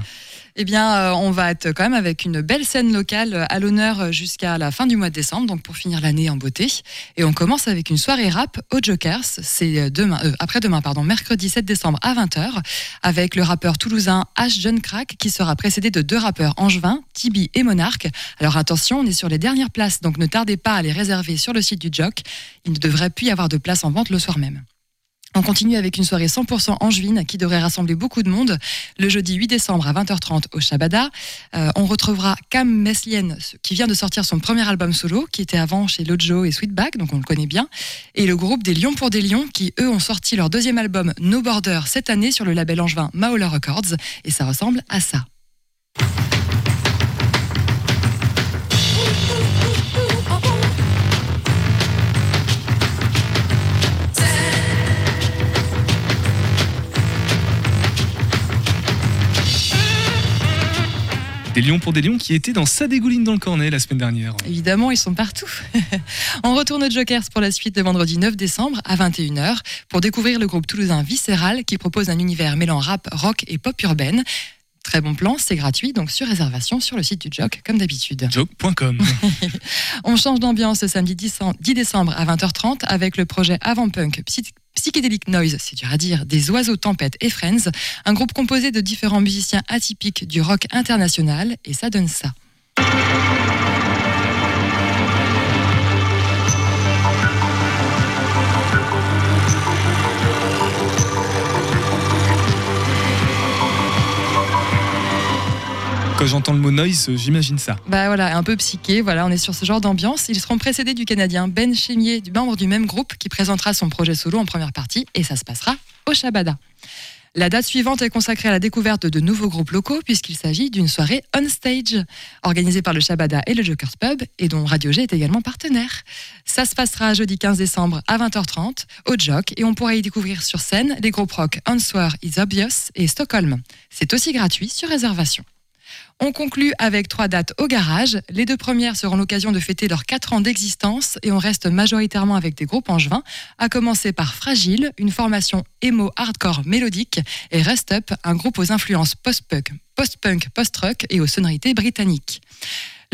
Eh 0.58 0.64
bien, 0.64 0.96
euh, 0.96 1.12
on 1.12 1.32
va 1.32 1.52
être 1.52 1.74
quand 1.74 1.84
même 1.84 1.94
avec 1.94 2.24
une 2.24 2.40
belle 2.40 2.64
scène 2.64 2.94
locale 2.94 3.34
euh, 3.34 3.46
à 3.50 3.60
l'honneur 3.60 4.00
euh, 4.00 4.12
jusqu'à 4.14 4.58
la 4.58 4.72
fin 4.72 4.88
du 4.88 4.96
mois 4.96 5.10
de 5.10 5.14
décembre, 5.14 5.48
donc 5.48 5.62
pour 5.62 5.76
finir 5.76 6.00
l'année 6.00 6.30
en 6.30 6.38
beauté. 6.38 6.72
Et 7.18 7.26
on 7.26 7.34
commence 7.34 7.68
avec 7.68 7.90
une 7.90 7.98
soirée 7.98 8.30
rap 8.30 8.62
au 8.72 8.78
Jokers. 8.82 9.26
C'est 9.26 9.90
demain, 9.90 10.18
euh, 10.24 10.32
après-demain, 10.40 10.82
pardon, 10.82 11.04
mercredi 11.04 11.50
7 11.50 11.66
décembre 11.66 12.00
à 12.02 12.14
20h, 12.14 12.64
avec 13.02 13.36
le 13.36 13.44
rappeur 13.44 13.78
toulousain 13.78 14.24
H. 14.38 14.62
John 14.62 14.80
Crack, 14.80 15.18
qui 15.20 15.30
sera 15.30 15.58
précédé 15.58 15.92
de 15.92 16.02
deux 16.02 16.18
rappeurs 16.18 16.54
angevins, 16.56 17.02
Tibi 17.14 17.52
et 17.54 17.64
Monarch. 17.64 18.08
Alors 18.40 18.56
attention, 18.56 19.00
on 19.02 19.06
est 19.06 19.12
sur 19.12 19.28
les 19.28 19.38
dernières 19.38 19.72
places, 19.72 20.00
donc 20.00 20.18
ne 20.18 20.26
tardez 20.26 20.56
pas 20.56 20.76
à 20.76 20.82
les 20.82 20.94
réserver 20.94 21.36
sur 21.36 21.52
le 21.52 21.62
site 21.62 21.82
du 21.82 21.90
Jock. 21.92 22.22
Il 22.64 22.72
ne 22.72 22.78
devrait 22.78 23.10
plus 23.10 23.26
y 23.26 23.32
avoir 23.32 23.50
de 23.50 23.58
place 23.58 23.84
en 23.84 23.92
vente 23.92 24.10
le 24.10 24.20
soir 24.20 24.38
même. 24.38 24.64
On 25.38 25.42
continue 25.42 25.76
avec 25.76 25.98
une 25.98 26.06
soirée 26.06 26.28
100% 26.28 26.78
angevine 26.80 27.26
qui 27.26 27.38
devrait 27.38 27.60
rassembler 27.60 27.94
beaucoup 27.94 28.24
de 28.24 28.30
monde. 28.30 28.58
Le 28.98 29.10
jeudi 29.10 29.36
8 29.36 29.48
décembre 29.48 29.86
à 29.86 29.92
20h30 29.92 30.46
au 30.54 30.62
Shabada, 30.62 31.10
Euh, 31.56 31.70
on 31.76 31.86
retrouvera 31.86 32.36
Cam 32.50 32.70
Meslien 32.70 33.36
qui 33.62 33.74
vient 33.76 33.88
de 33.88 33.94
sortir 33.94 34.24
son 34.26 34.40
premier 34.40 34.68
album 34.68 34.94
solo, 34.94 35.28
qui 35.32 35.42
était 35.42 35.58
avant 35.58 35.88
chez 35.88 36.04
Lojo 36.04 36.46
et 36.46 36.52
Sweetback, 36.52 36.98
donc 36.98 37.14
on 37.14 37.18
le 37.18 37.24
connaît 37.24 37.48
bien. 37.48 37.68
Et 38.16 38.26
le 38.26 38.36
groupe 38.36 38.64
des 38.64 38.74
Lions 38.74 38.94
pour 38.94 39.10
des 39.10 39.22
Lions 39.22 39.46
qui, 39.54 39.74
eux, 39.80 39.90
ont 39.90 40.00
sorti 40.00 40.36
leur 40.36 40.50
deuxième 40.50 40.78
album 40.78 41.14
No 41.20 41.42
Border 41.42 41.82
cette 41.86 42.10
année 42.10 42.32
sur 42.32 42.46
le 42.46 42.54
label 42.54 42.80
angevin 42.82 43.10
Maola 43.14 43.50
Records. 43.50 43.96
Et 44.24 44.32
ça 44.32 44.46
ressemble 44.46 44.84
à 44.90 45.00
ça. 45.00 45.26
Des 61.56 61.62
lions 61.62 61.80
pour 61.80 61.94
des 61.94 62.02
lions 62.02 62.18
qui 62.18 62.34
étaient 62.34 62.52
dans 62.52 62.66
sa 62.66 62.86
dégouline 62.86 63.24
dans 63.24 63.32
le 63.32 63.40
cornet 63.40 63.70
la 63.70 63.80
semaine 63.80 64.00
dernière. 64.00 64.36
Évidemment, 64.46 64.92
ils 64.92 64.98
sont 64.98 65.14
partout. 65.14 65.50
On 66.44 66.54
retourne 66.54 66.84
au 66.84 66.90
Jokers 66.90 67.30
pour 67.32 67.40
la 67.40 67.50
suite 67.50 67.78
le 67.78 67.84
vendredi 67.84 68.18
9 68.18 68.36
décembre 68.36 68.82
à 68.84 68.98
21h 68.98 69.60
pour 69.88 70.02
découvrir 70.02 70.38
le 70.38 70.48
groupe 70.48 70.68
toulousain 70.68 71.02
Viscéral 71.02 71.64
qui 71.64 71.78
propose 71.78 72.10
un 72.10 72.20
univers 72.20 72.58
mêlant 72.58 72.80
rap, 72.80 73.08
rock 73.14 73.46
et 73.48 73.58
pop 73.58 73.82
urbaine. 73.84 74.26
Très 74.86 75.02
bon 75.02 75.16
plan, 75.16 75.36
c'est 75.40 75.56
gratuit, 75.56 75.94
donc 75.94 76.12
sur 76.12 76.28
réservation 76.28 76.80
sur 76.80 76.96
le 76.96 77.02
site 77.02 77.20
du 77.24 77.30
Jock, 77.32 77.62
comme 77.66 77.80
d'habitude. 77.80 78.28
Joke.com. 78.32 79.00
On 80.04 80.16
change 80.16 80.40
d'ambiance 80.40 80.80
ce 80.82 80.88
samedi 80.88 81.16
10 81.16 81.40
10 81.60 81.74
décembre 81.74 82.14
à 82.16 82.24
20h30 82.26 82.84
avec 82.86 83.18
le 83.18 83.26
projet 83.26 83.58
Avant 83.62 83.90
Punk 83.90 84.22
Psy- 84.28 84.52
Psychedelic 84.76 85.28
Noise, 85.28 85.58
c'est 85.60 85.76
dur 85.76 85.90
à 85.92 85.98
dire, 85.98 86.26
des 86.28 86.52
oiseaux 86.52 86.76
tempêtes 86.78 87.16
et 87.20 87.32
Friends, 87.32 87.72
un 88.06 88.14
groupe 88.14 88.32
composé 88.34 88.72
de 88.72 88.80
différents 88.80 89.22
musiciens 89.22 89.64
atypiques 89.70 90.28
du 90.28 90.40
rock 90.42 90.66
international, 90.72 91.56
et 91.66 91.74
ça 91.74 91.90
donne 91.90 92.08
ça. 92.08 92.32
Quand 106.18 106.28
j'entends 106.28 106.54
le 106.54 106.60
mot 106.60 106.72
noise, 106.72 107.10
j'imagine 107.16 107.58
ça. 107.58 107.76
Bah 107.88 108.08
voilà, 108.08 108.38
un 108.38 108.44
peu 108.44 108.56
psyché, 108.56 109.02
voilà, 109.02 109.26
on 109.26 109.32
est 109.32 109.38
sur 109.38 109.54
ce 109.54 109.66
genre 109.66 109.82
d'ambiance. 109.82 110.30
Ils 110.30 110.40
seront 110.40 110.58
précédés 110.58 110.94
du 110.94 111.04
Canadien 111.04 111.50
Ben 111.50 111.76
Chemier, 111.76 112.22
du 112.22 112.32
membre 112.32 112.56
du 112.56 112.68
même 112.68 112.86
groupe, 112.86 113.16
qui 113.18 113.28
présentera 113.28 113.74
son 113.74 113.90
projet 113.90 114.16
solo 114.16 114.40
en 114.40 114.46
première 114.46 114.72
partie, 114.72 115.06
et 115.14 115.24
ça 115.24 115.36
se 115.36 115.44
passera 115.44 115.76
au 116.10 116.14
Shabada. 116.14 116.58
La 117.38 117.50
date 117.50 117.66
suivante 117.66 118.02
est 118.02 118.10
consacrée 118.10 118.48
à 118.48 118.54
la 118.54 118.60
découverte 118.60 119.06
de 119.06 119.20
nouveaux 119.20 119.50
groupes 119.50 119.72
locaux, 119.72 120.00
puisqu'il 120.06 120.38
s'agit 120.38 120.70
d'une 120.70 120.88
soirée 120.88 121.22
on 121.38 121.50
stage, 121.50 122.02
organisée 122.44 122.82
par 122.82 122.94
le 122.94 123.02
Shabada 123.02 123.42
et 123.46 123.54
le 123.54 123.62
Jokers 123.62 123.98
Pub, 124.00 124.24
et 124.40 124.48
dont 124.48 124.64
Radio 124.64 124.94
G 124.94 125.04
est 125.04 125.12
également 125.12 125.42
partenaire. 125.42 126.04
Ça 126.46 126.64
se 126.64 126.76
passera 126.76 127.14
jeudi 127.14 127.38
15 127.38 127.58
décembre 127.58 128.02
à 128.08 128.18
20h30 128.18 128.86
au 129.08 129.16
Jock, 129.20 129.54
et 129.58 129.66
on 129.66 129.74
pourra 129.74 129.96
y 129.96 130.02
découvrir 130.02 130.44
sur 130.44 130.62
scène 130.62 130.96
les 131.02 131.12
groupes 131.12 131.34
rock 131.34 131.60
Answer 131.68 132.08
is 132.24 132.40
Obvious 132.40 132.90
et 132.96 133.06
Stockholm. 133.08 133.62
C'est 133.90 134.14
aussi 134.14 134.32
gratuit 134.32 134.70
sur 134.70 134.88
réservation. 134.88 135.44
On 136.22 136.32
conclut 136.32 136.72
avec 136.80 137.10
trois 137.10 137.28
dates 137.28 137.54
au 137.60 137.68
garage. 137.68 138.22
Les 138.30 138.46
deux 138.46 138.56
premières 138.56 138.96
seront 138.96 139.18
l'occasion 139.18 139.52
de 139.52 139.60
fêter 139.60 139.90
leurs 139.90 140.06
quatre 140.06 140.32
ans 140.32 140.40
d'existence 140.40 141.20
et 141.24 141.32
on 141.34 141.38
reste 141.38 141.66
majoritairement 141.66 142.36
avec 142.36 142.56
des 142.56 142.66
groupes 142.66 142.90
angevins, 142.90 143.22
à 143.58 143.68
commencer 143.68 144.14
par 144.14 144.34
Fragile, 144.34 144.94
une 144.98 145.12
formation 145.12 145.66
emo 145.82 146.12
hardcore 146.16 146.62
mélodique, 146.66 147.20
et 147.52 147.62
Rest 147.62 147.92
Up, 147.92 148.12
un 148.24 148.34
groupe 148.34 148.58
aux 148.60 148.72
influences 148.72 149.16
post-punk, 149.16 149.74
post-punk, 149.96 150.48
post-rock 150.54 151.06
et 151.10 151.20
aux 151.20 151.28
sonorités 151.28 151.74
britanniques. 151.74 152.42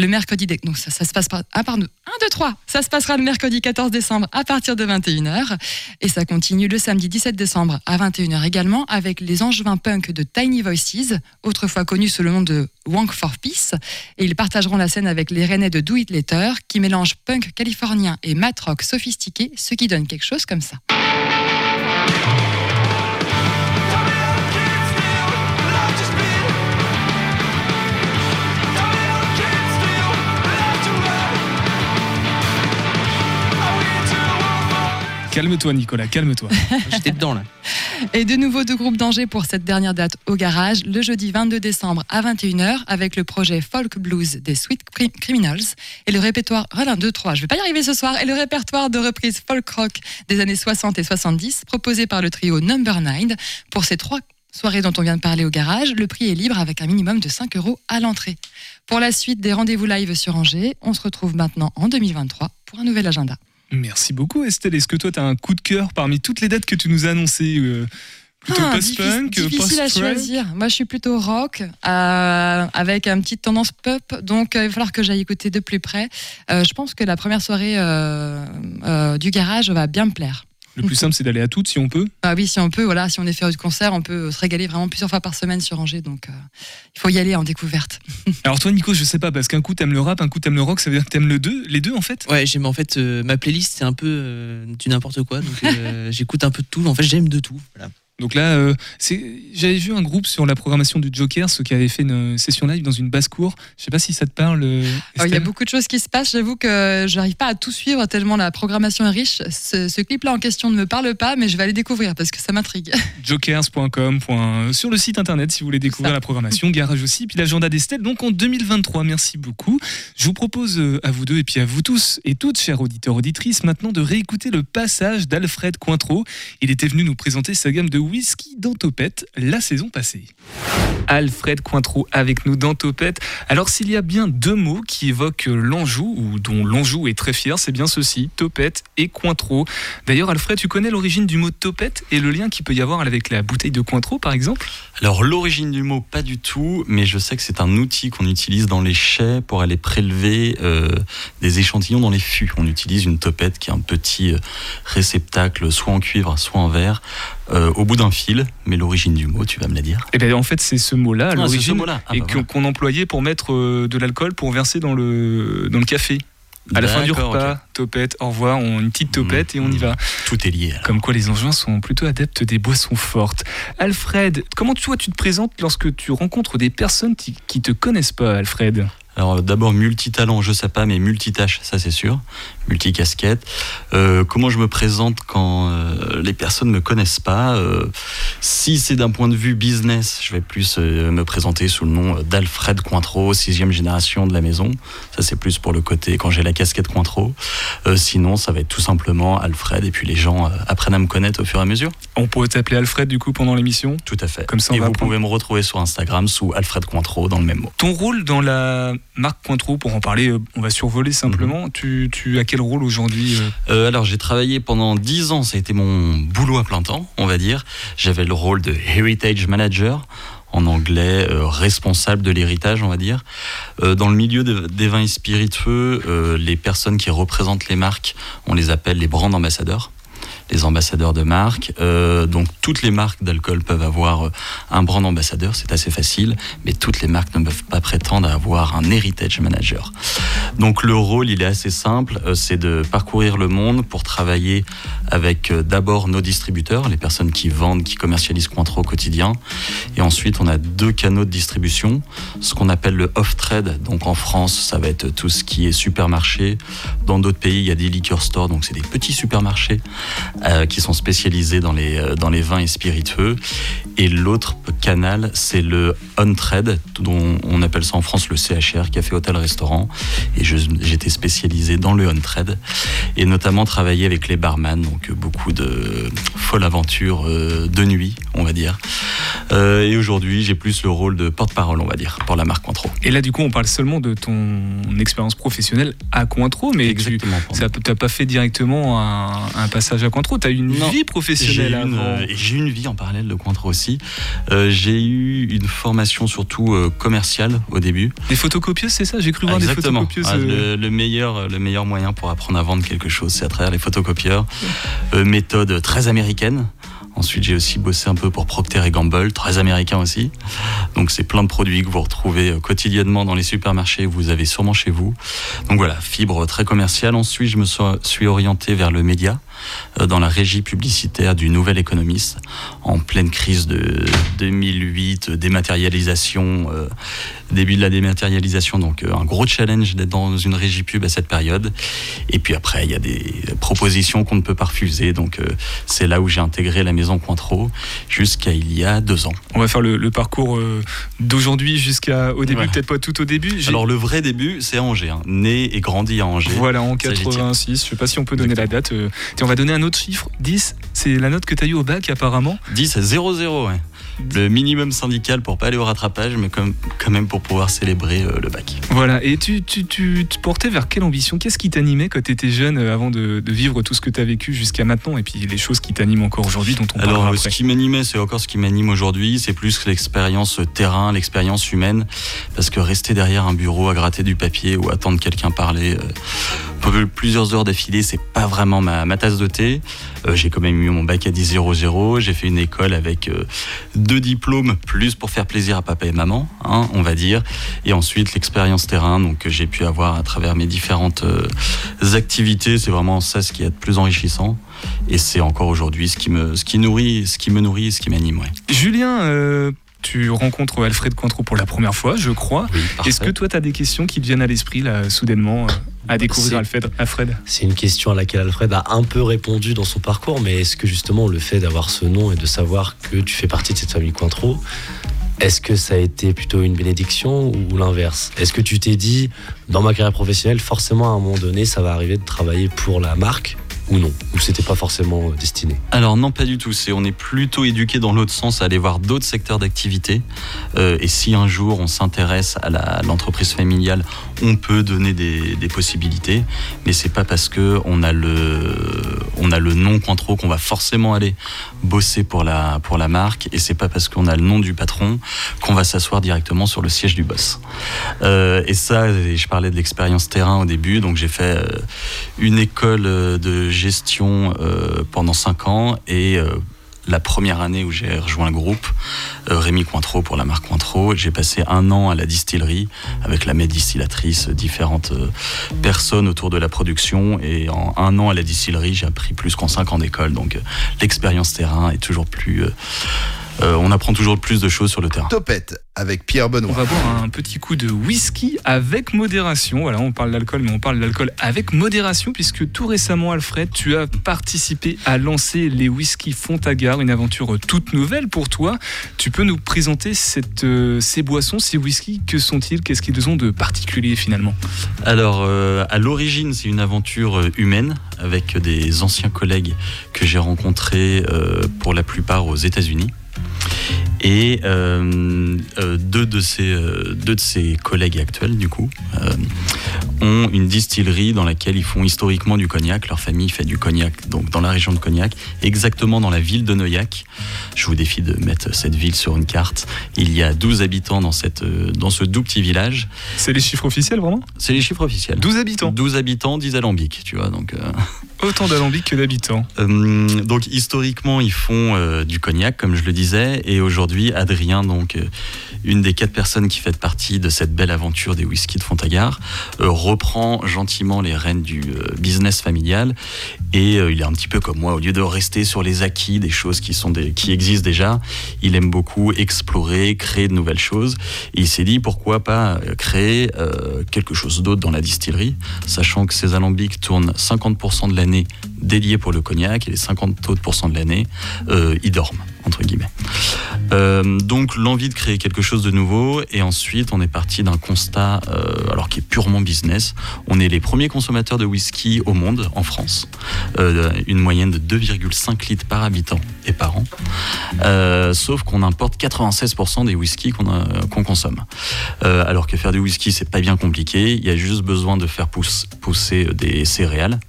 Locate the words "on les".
228.47-228.69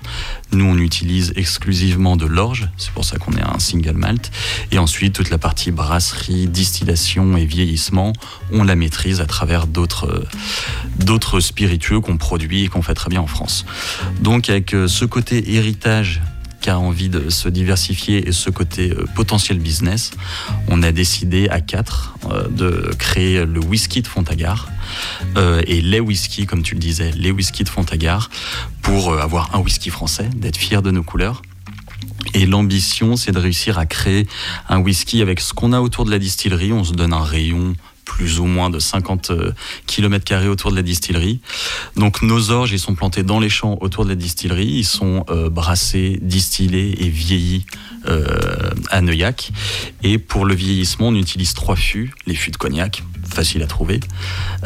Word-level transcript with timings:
Nous 0.52 0.64
on 0.64 0.76
utilise 0.78 1.32
exclusivement 1.36 2.16
de 2.16 2.26
l'orge, 2.26 2.68
c'est 2.76 2.90
pour 2.92 3.04
ça 3.04 3.18
qu'on 3.18 3.32
est 3.32 3.42
un 3.42 3.58
single 3.58 3.96
malt. 3.96 4.30
Et 4.70 4.78
ensuite 4.78 5.01
toute 5.10 5.30
la 5.30 5.38
partie 5.38 5.70
brasserie, 5.70 6.46
distillation 6.46 7.36
et 7.36 7.44
vieillissement, 7.44 8.12
on 8.52 8.64
la 8.64 8.76
maîtrise 8.76 9.20
à 9.20 9.26
travers 9.26 9.66
d'autres 9.66 10.28
euh, 11.06 11.40
spiritueux 11.40 12.00
qu'on 12.00 12.16
produit 12.16 12.64
et 12.64 12.68
qu'on 12.68 12.82
fait 12.82 12.94
très 12.94 13.10
bien 13.10 13.20
en 13.20 13.26
France. 13.26 13.64
Donc 14.20 14.48
avec 14.48 14.74
euh, 14.74 14.86
ce 14.86 15.04
côté 15.04 15.54
héritage 15.54 16.22
qui 16.62 16.70
a 16.70 16.78
envie 16.78 17.08
de 17.08 17.28
se 17.28 17.48
diversifier 17.48 18.28
et 18.28 18.32
ce 18.32 18.48
côté 18.48 18.90
euh, 18.90 19.04
potentiel 19.14 19.58
business, 19.58 20.12
on 20.68 20.82
a 20.82 20.92
décidé 20.92 21.48
à 21.48 21.60
quatre 21.60 22.14
de 22.50 22.90
créer 22.98 23.44
le 23.44 23.60
whisky 23.60 24.00
de 24.00 24.06
Fontagar 24.06 24.68
euh, 25.36 25.60
et 25.66 25.80
les 25.80 26.00
whisky, 26.00 26.46
comme 26.46 26.62
tu 26.62 26.74
le 26.74 26.80
disais, 26.80 27.10
les 27.12 27.32
whisky 27.32 27.64
de 27.64 27.68
Fontagar 27.68 28.30
pour 28.80 29.18
avoir 29.18 29.54
un 29.54 29.58
whisky 29.58 29.90
français, 29.90 30.28
d'être 30.36 30.56
fier 30.56 30.82
de 30.82 30.90
nos 30.90 31.02
couleurs. 31.02 31.42
Et 32.34 32.46
l'ambition, 32.46 33.16
c'est 33.16 33.32
de 33.32 33.38
réussir 33.38 33.78
à 33.78 33.86
créer 33.86 34.26
un 34.68 34.78
whisky 34.78 35.22
avec 35.22 35.40
ce 35.40 35.52
qu'on 35.52 35.72
a 35.72 35.80
autour 35.80 36.04
de 36.04 36.10
la 36.10 36.18
distillerie. 36.18 36.72
On 36.72 36.84
se 36.84 36.92
donne 36.92 37.12
un 37.12 37.22
rayon 37.22 37.74
plus 38.16 38.40
ou 38.40 38.44
moins 38.44 38.68
de 38.68 38.78
50 38.78 39.32
km 39.86 40.46
autour 40.46 40.70
de 40.70 40.76
la 40.76 40.82
distillerie. 40.82 41.40
Donc 41.96 42.20
nos 42.22 42.50
orges, 42.50 42.72
ils 42.72 42.78
sont 42.78 42.94
plantés 42.94 43.22
dans 43.22 43.40
les 43.40 43.48
champs 43.48 43.78
autour 43.80 44.04
de 44.04 44.10
la 44.10 44.16
distillerie. 44.16 44.66
Ils 44.66 44.84
sont 44.84 45.24
euh, 45.30 45.48
brassés, 45.48 46.18
distillés 46.20 47.04
et 47.04 47.08
vieillis 47.08 47.64
euh, 48.06 48.70
à 48.90 49.00
Neuillac. 49.00 49.50
Et 50.02 50.18
pour 50.18 50.44
le 50.44 50.54
vieillissement, 50.54 51.08
on 51.08 51.14
utilise 51.14 51.54
trois 51.54 51.76
fûts. 51.76 52.12
Les 52.26 52.34
fûts 52.34 52.50
de 52.50 52.56
cognac, 52.56 53.02
facile 53.28 53.62
à 53.62 53.66
trouver. 53.66 54.00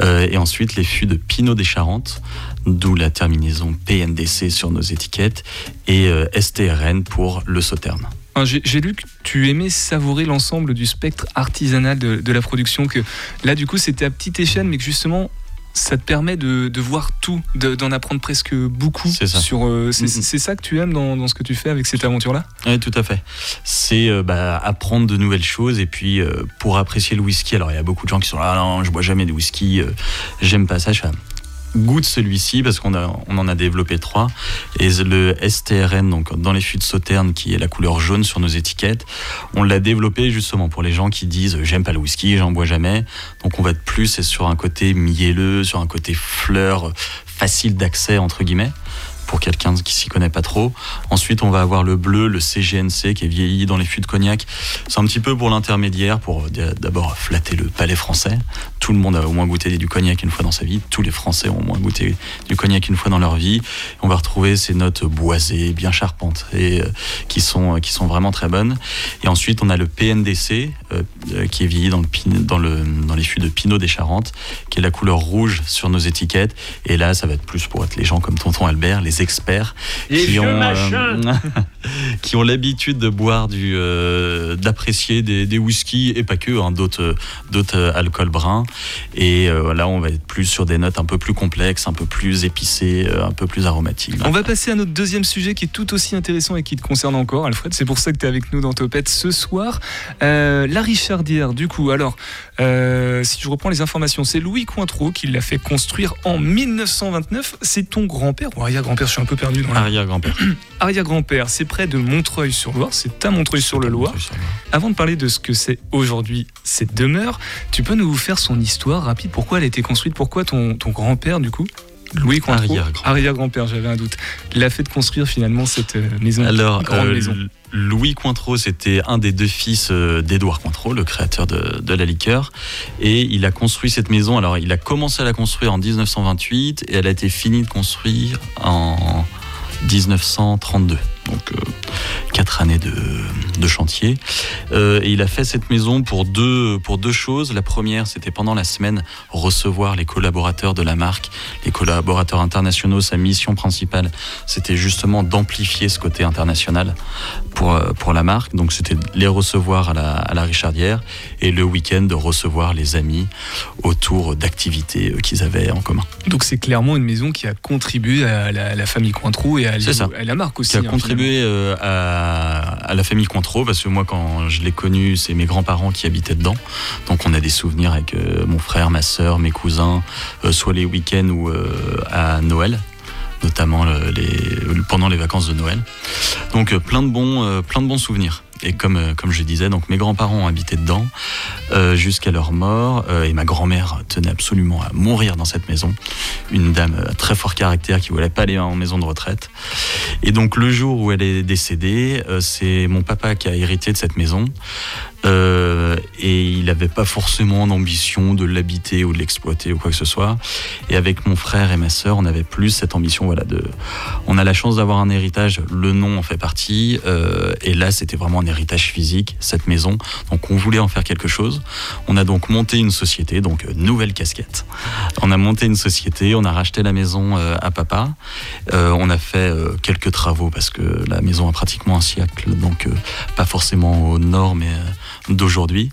Euh, 0.01 0.27
et 0.29 0.37
ensuite 0.37 0.75
les 0.75 0.85
fûts 0.85 1.07
de 1.07 1.15
Pinot 1.15 1.55
des 1.55 1.65
Charentes, 1.65 2.21
d'où 2.67 2.95
la 2.97 3.11
terminaison 3.11 3.75
PNDC 3.85 4.51
sur 4.51 4.71
nos 4.71 4.81
étiquettes, 4.81 5.45
et 5.87 6.09
euh, 6.09 6.27
STRN 6.39 7.05
pour 7.05 7.43
le 7.47 7.61
sauterne. 7.61 8.09
Ah, 8.37 8.45
J'ai 8.45 8.81
lu 8.83 8.95
que 8.95 9.03
tu 9.25 9.49
aimais 9.49 9.71
savourer 9.71 10.25
l'ensemble 10.27 10.75
du 10.75 10.85
spectre 10.87 11.27
artisanal 11.35 11.99
de, 11.99 12.17
de 12.17 12.33
la 12.33 12.43
production, 12.43 12.87
que 12.87 13.01
là 13.45 13.55
du 13.55 13.67
coup 13.67 13.79
c'était 13.79 14.05
à 14.05 14.11
petite 14.11 14.39
échelle, 14.39 14.67
mais 14.67 14.77
que 14.77 14.85
justement 14.85 15.31
ça 15.73 15.97
te 15.99 16.03
permet 16.03 16.37
de, 16.39 16.69
de 16.69 16.81
voir 16.81 17.11
tout, 17.21 17.43
de- 17.55 17.75
d'en 17.75 17.93
apprendre 17.93 18.19
presque 18.21 18.55
beaucoup. 18.55 19.09
C'est 19.11 19.27
ça. 19.27 19.41
sur. 19.41 19.67
euh, 19.67 19.91
c'est 19.93 20.39
ça 20.39 20.55
que 20.57 20.63
tu 20.63 20.79
aimes 20.81 20.93
dans, 20.93 21.17
dans 21.19 21.29
ce 21.29 21.35
que 21.35 21.43
tu 21.43 21.55
fais 21.55 21.69
avec 21.71 21.87
cette 21.87 22.03
aventure-là? 22.05 22.45
Oui, 22.67 22.79
tout 22.79 22.91
à 22.95 23.03
fait. 23.03 23.23
C'est 23.65 24.09
euh, 24.09 24.23
bah, 24.23 24.57
apprendre 24.57 25.07
de 25.07 25.17
nouvelles 25.19 25.45
choses 25.45 25.79
et 25.79 25.85
puis 25.87 26.21
euh, 26.21 26.45
pour 26.61 26.79
apprécier 26.79 27.15
le 27.17 27.23
whisky. 27.23 27.57
Alors 27.57 27.71
il 27.73 27.75
y 27.75 27.79
a 27.79 27.83
beaucoup 27.83 28.07
de 28.07 28.11
gens 28.11 28.21
qui 28.21 28.29
sont 28.29 28.39
là, 28.39 28.53
Ah 28.55 28.57
non, 28.57 28.85
je 28.85 28.91
bois 28.91 29.03
jamais 29.03 29.27
de 29.27 29.33
whisky, 29.33 29.83
j'aime 30.41 30.67
pas 30.67 30.79
ça. 30.79 30.93
Je 30.93 31.01
fais, 31.03 31.09
goûte 31.75 32.05
celui-ci 32.05 32.63
parce 32.63 32.81
qu'on 32.81 32.95
on 32.95 33.39
en 33.39 33.49
a 33.49 33.55
développé 33.55 33.99
trois. 33.99 34.29
Et 34.79 34.91
le 34.91 35.35
STRN, 35.47 36.11
donc 36.11 36.39
dans 36.41 36.53
les 36.53 36.61
fûts 36.61 36.79
de 36.79 36.83
sauterne, 36.83 37.33
qui 37.33 37.55
est 37.55 37.59
la 37.59 37.69
couleur 37.69 38.01
jaune 38.01 38.25
sur 38.25 38.41
nos 38.41 38.49
étiquettes, 38.49 39.05
on 39.55 39.63
l'a 39.63 39.81
développé 39.81 40.31
justement 40.31 40.69
pour 40.69 40.83
les 40.83 40.93
gens 40.93 41.11
qui 41.11 41.27
disent 41.27 41.59
j'aime 41.63 41.85
pas 41.85 41.93
le 41.93 41.99
whisky, 41.99 42.37
j'en 42.37 42.53
bois 42.53 42.65
jamais. 42.65 43.05
Donc 43.43 43.59
on 43.59 43.63
va 43.63 43.71
être 43.71 43.83
plus 43.83 44.21
sur 44.21 44.47
un 44.47 44.57
côté 44.57 44.95
mielleux, 44.95 45.65
sur 45.65 45.81
un 45.81 45.87
côté 45.87 46.15
fleur, 46.15 46.93
facile 47.27 47.77
d'accès 47.77 48.19
entre 48.19 48.45
guillemets 48.45 48.73
pour 49.27 49.41
quelqu'un 49.41 49.75
qui 49.75 49.95
s'y 49.95 50.09
connaît 50.09 50.31
pas 50.31 50.43
trop. 50.43 50.73
Ensuite, 51.11 51.43
on 51.43 51.51
va 51.51 51.61
avoir 51.61 51.83
le 51.83 51.97
bleu, 51.97 52.29
le 52.29 52.41
CGNC 52.41 53.15
qui 53.15 53.25
est 53.25 53.29
vieilli 53.29 53.67
dans 53.67 53.77
les 53.77 53.85
fûts 53.85 54.01
de 54.01 54.07
cognac. 54.07 54.47
C'est 54.89 55.01
un 55.01 55.05
petit 55.05 55.21
peu 55.21 55.37
pour 55.37 55.51
l'intermédiaire, 55.51 56.21
pour 56.21 56.45
euh, 56.45 56.75
d'abord 56.81 57.17
flatter 57.17 57.57
le 57.57 57.65
palais 57.65 57.97
français. 57.97 58.39
Tout 58.81 58.93
le 58.93 58.99
monde 58.99 59.17
a 59.17 59.27
au 59.27 59.33
moins 59.33 59.47
goûté 59.47 59.77
du 59.79 59.89
cognac 59.89 60.23
une 60.23 60.31
fois 60.31 60.45
dans 60.45 60.53
sa 60.53 60.65
vie. 60.65 60.81
Tous 60.91 61.03
les 61.03 61.11
Français 61.11 61.49
ont 61.49 61.59
au 61.59 61.63
moins 61.63 61.79
goûté 61.79 62.15
du 62.49 62.57
cognac 62.57 62.89
une 62.89 62.97
fois 62.97 63.11
dans 63.11 63.19
leur 63.19 63.37
vie. 63.37 63.61
On 64.03 64.09
va 64.09 64.17
retrouver 64.17 64.57
ces 64.57 64.75
notes 64.75 65.05
boisées, 65.05 65.73
bien 65.73 65.93
charpentes, 65.93 66.47
et 66.53 66.83
euh, 66.83 66.87
qui 67.29 67.41
sont 67.41 67.81
qui 67.81 67.93
sont 67.93 68.07
vraiment 68.07 68.31
très 68.31 68.49
bonnes. 68.49 68.77
Et 69.25 69.29
ensuite, 69.29 69.63
on 69.63 69.71
a 69.71 69.77
le 69.77 69.87
PNDC 69.87 70.71
euh, 70.93 71.03
euh, 71.33 71.47
qui 71.47 71.65
est 71.65 71.67
vieilli 71.67 71.89
dans 71.89 72.01
le 72.01 72.07
dans 72.27 72.59
le 72.59 72.85
dans 72.85 73.15
les 73.15 73.25
fûts 73.25 73.41
de 73.41 73.49
Pinot 73.49 73.79
des 73.79 73.89
Charentes, 73.89 74.33
qui 74.71 74.79
est 74.79 74.83
la 74.83 74.91
couleur 74.91 75.19
rouge 75.19 75.63
sur 75.67 75.89
nos 75.89 75.99
étiquettes. 75.99 76.55
Et 76.85 76.97
là, 76.97 77.15
ça 77.15 77.27
va 77.27 77.35
être 77.35 77.45
plus 77.45 77.67
pour 77.67 77.85
être 77.85 77.97
les 77.97 78.05
gens 78.05 78.21
comme 78.21 78.39
Tonton 78.39 78.67
Albert, 78.67 79.01
les 79.01 79.16
des 79.17 79.23
experts 79.23 79.75
Les 80.11 80.27
qui 80.27 80.39
ont, 80.39 80.59
machins. 80.59 81.41
qui 82.23 82.37
ont 82.37 82.43
l'habitude 82.43 82.99
de 82.99 83.09
boire 83.09 83.49
du, 83.49 83.75
euh, 83.77 84.57
d'apprécier 84.57 85.23
des, 85.23 85.47
des 85.47 85.59
whiskies 85.59 86.13
et 86.17 86.25
pas 86.25 86.37
que, 86.37 86.61
hein, 86.61 86.71
d'autres, 86.71 87.03
euh, 87.03 87.15
d'autres 87.51 87.79
euh, 87.79 87.93
alcools 87.95 88.29
bruns. 88.29 88.65
Et 89.15 89.49
euh, 89.49 89.75
là, 89.75 89.89
on 89.89 90.01
va 90.01 90.09
être 90.09 90.25
plus 90.27 90.45
sur 90.45 90.67
des 90.67 90.79
notes 90.79 90.99
un 90.99 91.05
peu 91.05 91.19
plus 91.19 91.35
complexes, 91.35 91.87
un 91.87 91.93
peu 91.93 92.07
plus 92.07 92.45
épicées, 92.45 93.07
euh, 93.09 93.27
un 93.27 93.33
peu 93.33 93.47
plus 93.47 93.67
aromatiques. 93.67 94.17
On 94.25 94.31
va 94.31 94.43
passer 94.43 94.71
à 94.71 94.75
notre 94.75 94.93
deuxième 94.93 95.25
sujet 95.25 95.55
qui 95.55 95.67
est 95.67 95.73
tout 95.73 95.95
aussi 95.95 96.17
intéressant 96.17 96.57
et 96.57 96.63
qui 96.63 96.77
te 96.77 96.83
concerne 96.83 97.15
encore, 97.15 97.47
Alfred. 97.47 97.75
C'est 97.75 97.85
pour 97.85 97.99
ça 97.99 98.13
que 98.13 98.19
tu 98.19 98.27
es 98.27 98.29
avec 98.29 98.53
nous 98.53 98.61
dans 98.61 98.73
Topette 98.73 99.09
ce 99.09 99.31
soir. 99.31 99.81
Euh, 100.23 100.67
la 100.67 100.83
Richardière, 100.83 101.55
du 101.55 101.69
coup, 101.69 101.91
alors, 101.91 102.17
euh, 102.61 103.23
si 103.25 103.41
je 103.41 103.49
reprends 103.49 103.69
les 103.69 103.81
informations, 103.81 104.25
c'est 104.25 104.41
Louis 104.41 104.65
Cointreau 104.65 105.11
qui 105.11 105.27
l'a 105.27 105.41
fait 105.41 105.59
construire 105.59 106.15
en 106.25 106.39
1929. 106.39 107.57
C'est 107.63 107.91
ton 107.91 108.05
grand-père 108.05 108.51
ou 108.57 108.63
arrière-grand-père 108.63 109.06
Je 109.07 109.13
suis 109.13 109.23
un 109.23 109.25
peu 109.25 109.37
perdu 109.37 109.63
dans 109.63 109.73
la... 109.73 109.81
Arrière-grand-père. 109.81 110.37
Arrière-grand-père, 110.81 111.49
c'est 111.49 111.65
près 111.65 111.87
de 111.87 111.99
Montreuil-sur-Loire, 111.99 112.89
c'est 112.93 113.25
à 113.25 113.31
Montreuil-sur-le-Loir. 113.31 114.15
Avant 114.73 114.91
de 114.91 114.95
parler 114.95 115.17
de 115.17 115.29
ce 115.29 115.39
que 115.39 115.53
c'est 115.53 115.79
aujourd'hui 115.93 116.47
cette 116.65 116.95
demeure, 116.95 117.39
tu 117.71 117.83
peux 117.83 117.95
nous 117.95 118.15
faire 118.15 118.39
son 118.39 118.61
histoire 118.61 119.05
rapide 119.05 119.31
Pourquoi 119.31 119.59
elle 119.59 119.65
a 119.65 119.69
été 119.69 119.83
construite 119.83 120.15
Pourquoi 120.15 120.45
ton, 120.45 120.75
ton 120.75 120.91
grand-père, 120.91 121.41
du 121.41 121.51
coup? 121.51 121.67
Louis 122.15 122.41
Cointreau, 122.41 122.79
Arrière-grand-père. 123.05 123.67
j'avais 123.67 123.89
un 123.89 123.97
doute, 123.97 124.17
l'a 124.55 124.71
fait 124.71 124.83
de 124.83 124.89
construire 124.89 125.27
finalement 125.27 125.67
cette 125.67 125.97
euh, 125.97 126.09
maison, 126.21 126.45
Alors, 126.45 126.83
grande 126.83 127.09
euh, 127.09 127.15
maison. 127.15 127.35
Louis 127.73 128.15
Cointreau, 128.15 128.57
c'était 128.57 129.03
un 129.07 129.19
des 129.19 129.33
deux 129.33 129.47
fils 129.47 129.89
euh, 129.91 130.23
d'Édouard 130.23 130.61
Cointreau, 130.61 130.93
le 130.93 131.05
créateur 131.05 131.47
de, 131.47 131.81
de 131.81 131.95
la 131.95 132.05
liqueur. 132.05 132.53
Et 133.01 133.23
il 133.23 133.45
a 133.45 133.51
construit 133.51 133.91
cette 133.91 134.09
maison. 134.09 134.39
Alors, 134.39 134.57
il 134.59 134.71
a 134.73 134.77
commencé 134.77 135.23
à 135.23 135.25
la 135.25 135.33
construire 135.33 135.73
en 135.73 135.79
1928 135.79 136.85
et 136.89 136.95
elle 136.95 137.07
a 137.07 137.11
été 137.11 137.29
finie 137.29 137.63
de 137.63 137.69
construire 137.69 138.39
en 138.63 139.25
1932. 139.91 140.97
Donc, 141.29 141.53
euh, 141.53 141.71
quatre 142.33 142.61
années 142.61 142.79
de, 142.79 142.93
de 143.59 143.67
chantier. 143.67 144.17
Euh, 144.73 145.01
et 145.03 145.11
il 145.11 145.23
a 145.23 145.27
fait 145.27 145.45
cette 145.45 145.71
maison 145.71 146.03
pour 146.03 146.25
deux, 146.25 146.79
pour 146.79 146.99
deux 146.99 147.13
choses. 147.13 147.53
La 147.53 147.63
première, 147.63 148.07
c'était 148.07 148.31
pendant 148.31 148.55
la 148.55 148.65
semaine 148.65 149.03
recevoir 149.31 149.97
les 149.97 150.05
collaborateurs 150.05 150.75
de 150.75 150.83
la 150.83 150.97
marque, 150.97 151.31
les 151.65 151.71
collaborateurs 151.71 152.41
internationaux. 152.41 153.01
Sa 153.01 153.17
mission 153.17 153.55
principale, 153.55 154.11
c'était 154.47 154.77
justement 154.77 155.23
d'amplifier 155.23 155.89
ce 155.89 155.99
côté 155.99 156.25
international 156.25 156.95
pour, 157.55 157.75
euh, 157.75 157.93
pour 157.99 158.13
la 158.13 158.23
marque. 158.23 158.55
Donc 158.55 158.73
c'était 158.73 158.97
les 159.15 159.27
recevoir 159.27 159.91
à 159.91 159.95
la, 159.95 160.13
à 160.17 160.35
la 160.35 160.43
Richardière 160.43 161.01
et 161.41 161.51
le 161.53 161.63
week-end 161.63 162.03
de 162.03 162.15
recevoir 162.15 162.75
les 162.75 162.97
amis 162.97 163.27
autour 163.83 164.37
d'activités 164.37 165.15
qu'ils 165.23 165.43
avaient 165.43 165.71
en 165.71 165.81
commun. 165.81 166.03
Donc 166.27 166.45
c'est 166.45 166.59
clairement 166.59 166.97
une 166.97 167.05
maison 167.05 167.33
qui 167.33 167.47
a 167.47 167.55
contribué 167.55 168.25
à 168.25 168.53
la, 168.53 168.75
la 168.75 168.87
famille 168.87 169.13
Cointreau 169.13 169.59
et 169.59 169.67
à, 169.67 169.79
la 169.79 170.35
marque 170.35 170.61
aussi. 170.61 170.73
qui 170.73 170.77
a 170.77 170.81
hein, 170.81 170.85
contribué 170.85 171.16
euh, 171.21 171.75
à, 171.81 172.95
la 172.95 173.05
famille 173.05 173.27
Cointreau 173.27 173.65
parce 173.65 173.83
que 173.83 173.89
moi 173.89 174.05
quand 174.05 174.49
je 174.49 174.63
l'ai 174.63 174.73
connu 174.73 175.17
c'est 175.17 175.35
mes 175.35 175.45
grands-parents 175.47 175.91
qui 175.91 176.07
habitaient 176.07 176.35
dedans. 176.35 176.57
Donc 177.09 177.21
on 177.27 177.35
a 177.35 177.41
des 177.41 177.49
souvenirs 177.49 177.93
avec 177.93 178.15
euh, 178.15 178.45
mon 178.47 178.59
frère 178.59 178.91
ma 178.91 179.03
soeur 179.03 179.39
mes 179.39 179.51
cousins 179.51 180.03
euh, 180.45 180.53
soit 180.53 180.73
les 180.73 180.85
week-ends 180.85 181.29
ou 181.29 181.51
à 182.11 182.41
Noël 182.41 182.79
notamment 183.43 183.85
le- 183.85 184.11
les, 184.11 184.57
pendant 184.89 185.09
les 185.09 185.17
vacances 185.17 185.47
de 185.49 185.53
Noël. 185.53 185.79
Donc 186.53 186.75
plein 186.79 187.03
de 187.03 187.09
bons 187.09 187.63
plein 187.63 187.83
de 187.83 187.87
bons 187.87 187.99
souvenirs 187.99 188.43
et 188.63 188.73
comme, 188.73 188.97
euh, 188.97 189.15
comme 189.15 189.33
je 189.33 189.43
disais, 189.43 189.69
donc 189.69 189.89
mes 189.89 189.97
grands-parents 189.97 190.47
habité 190.47 190.77
dedans 190.77 191.07
euh, 191.73 191.95
jusqu'à 191.95 192.31
leur 192.31 192.53
mort 192.53 193.05
euh, 193.09 193.25
et 193.25 193.33
ma 193.33 193.45
grand-mère 193.45 194.03
tenait 194.09 194.31
absolument 194.31 194.83
à 194.83 194.91
mourir 194.93 195.37
dans 195.37 195.45
cette 195.45 195.69
maison. 195.69 195.95
Une 196.51 196.73
dame 196.73 196.97
à 197.09 197.15
très 197.15 197.35
fort 197.35 197.55
caractère 197.55 198.01
qui 198.01 198.11
voulait 198.11 198.31
pas 198.31 198.43
aller 198.43 198.59
en 198.59 198.75
maison 198.75 198.99
de 198.99 199.05
retraite. 199.05 199.51
Et 200.23 200.33
donc 200.33 200.57
le 200.57 200.71
jour 200.71 201.01
où 201.01 201.13
elle 201.13 201.23
est 201.23 201.43
décédée, 201.43 202.23
c'est 202.41 202.87
mon 202.89 203.03
papa 203.03 203.35
qui 203.35 203.49
a 203.49 203.55
hérité 203.55 203.93
de 203.93 203.97
cette 203.97 204.17
maison. 204.17 204.47
Euh, 205.27 205.97
et 206.19 206.45
il 206.45 206.65
n'avait 206.67 206.89
pas 206.89 207.05
forcément 207.05 207.67
d'ambition 207.67 208.35
de 208.35 208.45
l'habiter 208.45 209.05
ou 209.05 209.13
de 209.13 209.19
l'exploiter 209.19 209.73
ou 209.73 209.79
quoi 209.79 209.91
que 209.91 209.97
ce 209.97 210.05
soit. 210.05 210.39
Et 210.89 210.97
avec 210.97 211.27
mon 211.27 211.37
frère 211.37 211.73
et 211.73 211.77
ma 211.77 211.89
sœur, 211.89 212.17
on 212.19 212.25
avait 212.25 212.45
plus 212.45 212.71
cette 212.71 212.95
ambition. 212.95 213.27
Voilà, 213.27 213.43
on 214.27 214.39
a 214.39 214.45
la 214.45 214.53
chance 214.53 214.77
d'avoir 214.77 214.99
un 214.99 215.11
héritage. 215.11 215.61
Le 215.73 215.93
nom 215.93 216.19
en 216.19 216.23
fait 216.23 216.37
partie. 216.37 217.01
euh, 217.07 217.55
et 217.63 217.75
là, 217.75 217.91
c'était 217.91 218.17
vraiment 218.17 218.41
un 218.41 218.47
héritage 218.47 218.93
physique, 218.93 219.37
cette 219.41 219.67
maison. 219.67 219.99
Donc, 220.31 220.51
on 220.51 220.57
voulait 220.57 220.79
en 220.79 220.89
faire 220.89 221.05
quelque 221.05 221.29
chose. 221.29 221.63
On 222.09 222.17
a 222.17 222.25
donc 222.25 222.49
monté 222.49 222.79
une 222.79 222.91
société, 222.91 223.41
donc 223.41 223.65
euh, 223.65 223.73
nouvelle 223.75 224.13
casquette. 224.13 224.65
On 225.23 225.31
a 225.31 225.37
monté 225.37 225.67
une 225.67 225.77
société. 225.77 226.35
On 226.35 226.45
a 226.45 226.53
racheté 226.53 226.83
la 226.83 226.93
maison 226.93 227.37
à 227.37 227.71
papa. 227.71 228.11
On 228.73 229.11
a 229.11 229.19
fait 229.19 229.53
quelques 229.83 230.11
travaux 230.13 230.51
parce 230.51 230.71
que 230.71 231.05
la 231.09 231.21
maison 231.21 231.49
a 231.49 231.53
pratiquement 231.53 231.97
un 231.97 232.01
siècle, 232.01 232.51
donc 232.55 232.89
pas 233.37 233.45
forcément 233.45 234.11
aux 234.11 234.19
normes 234.19 234.63
euh, 234.63 234.85
d'aujourd'hui. 235.29 235.91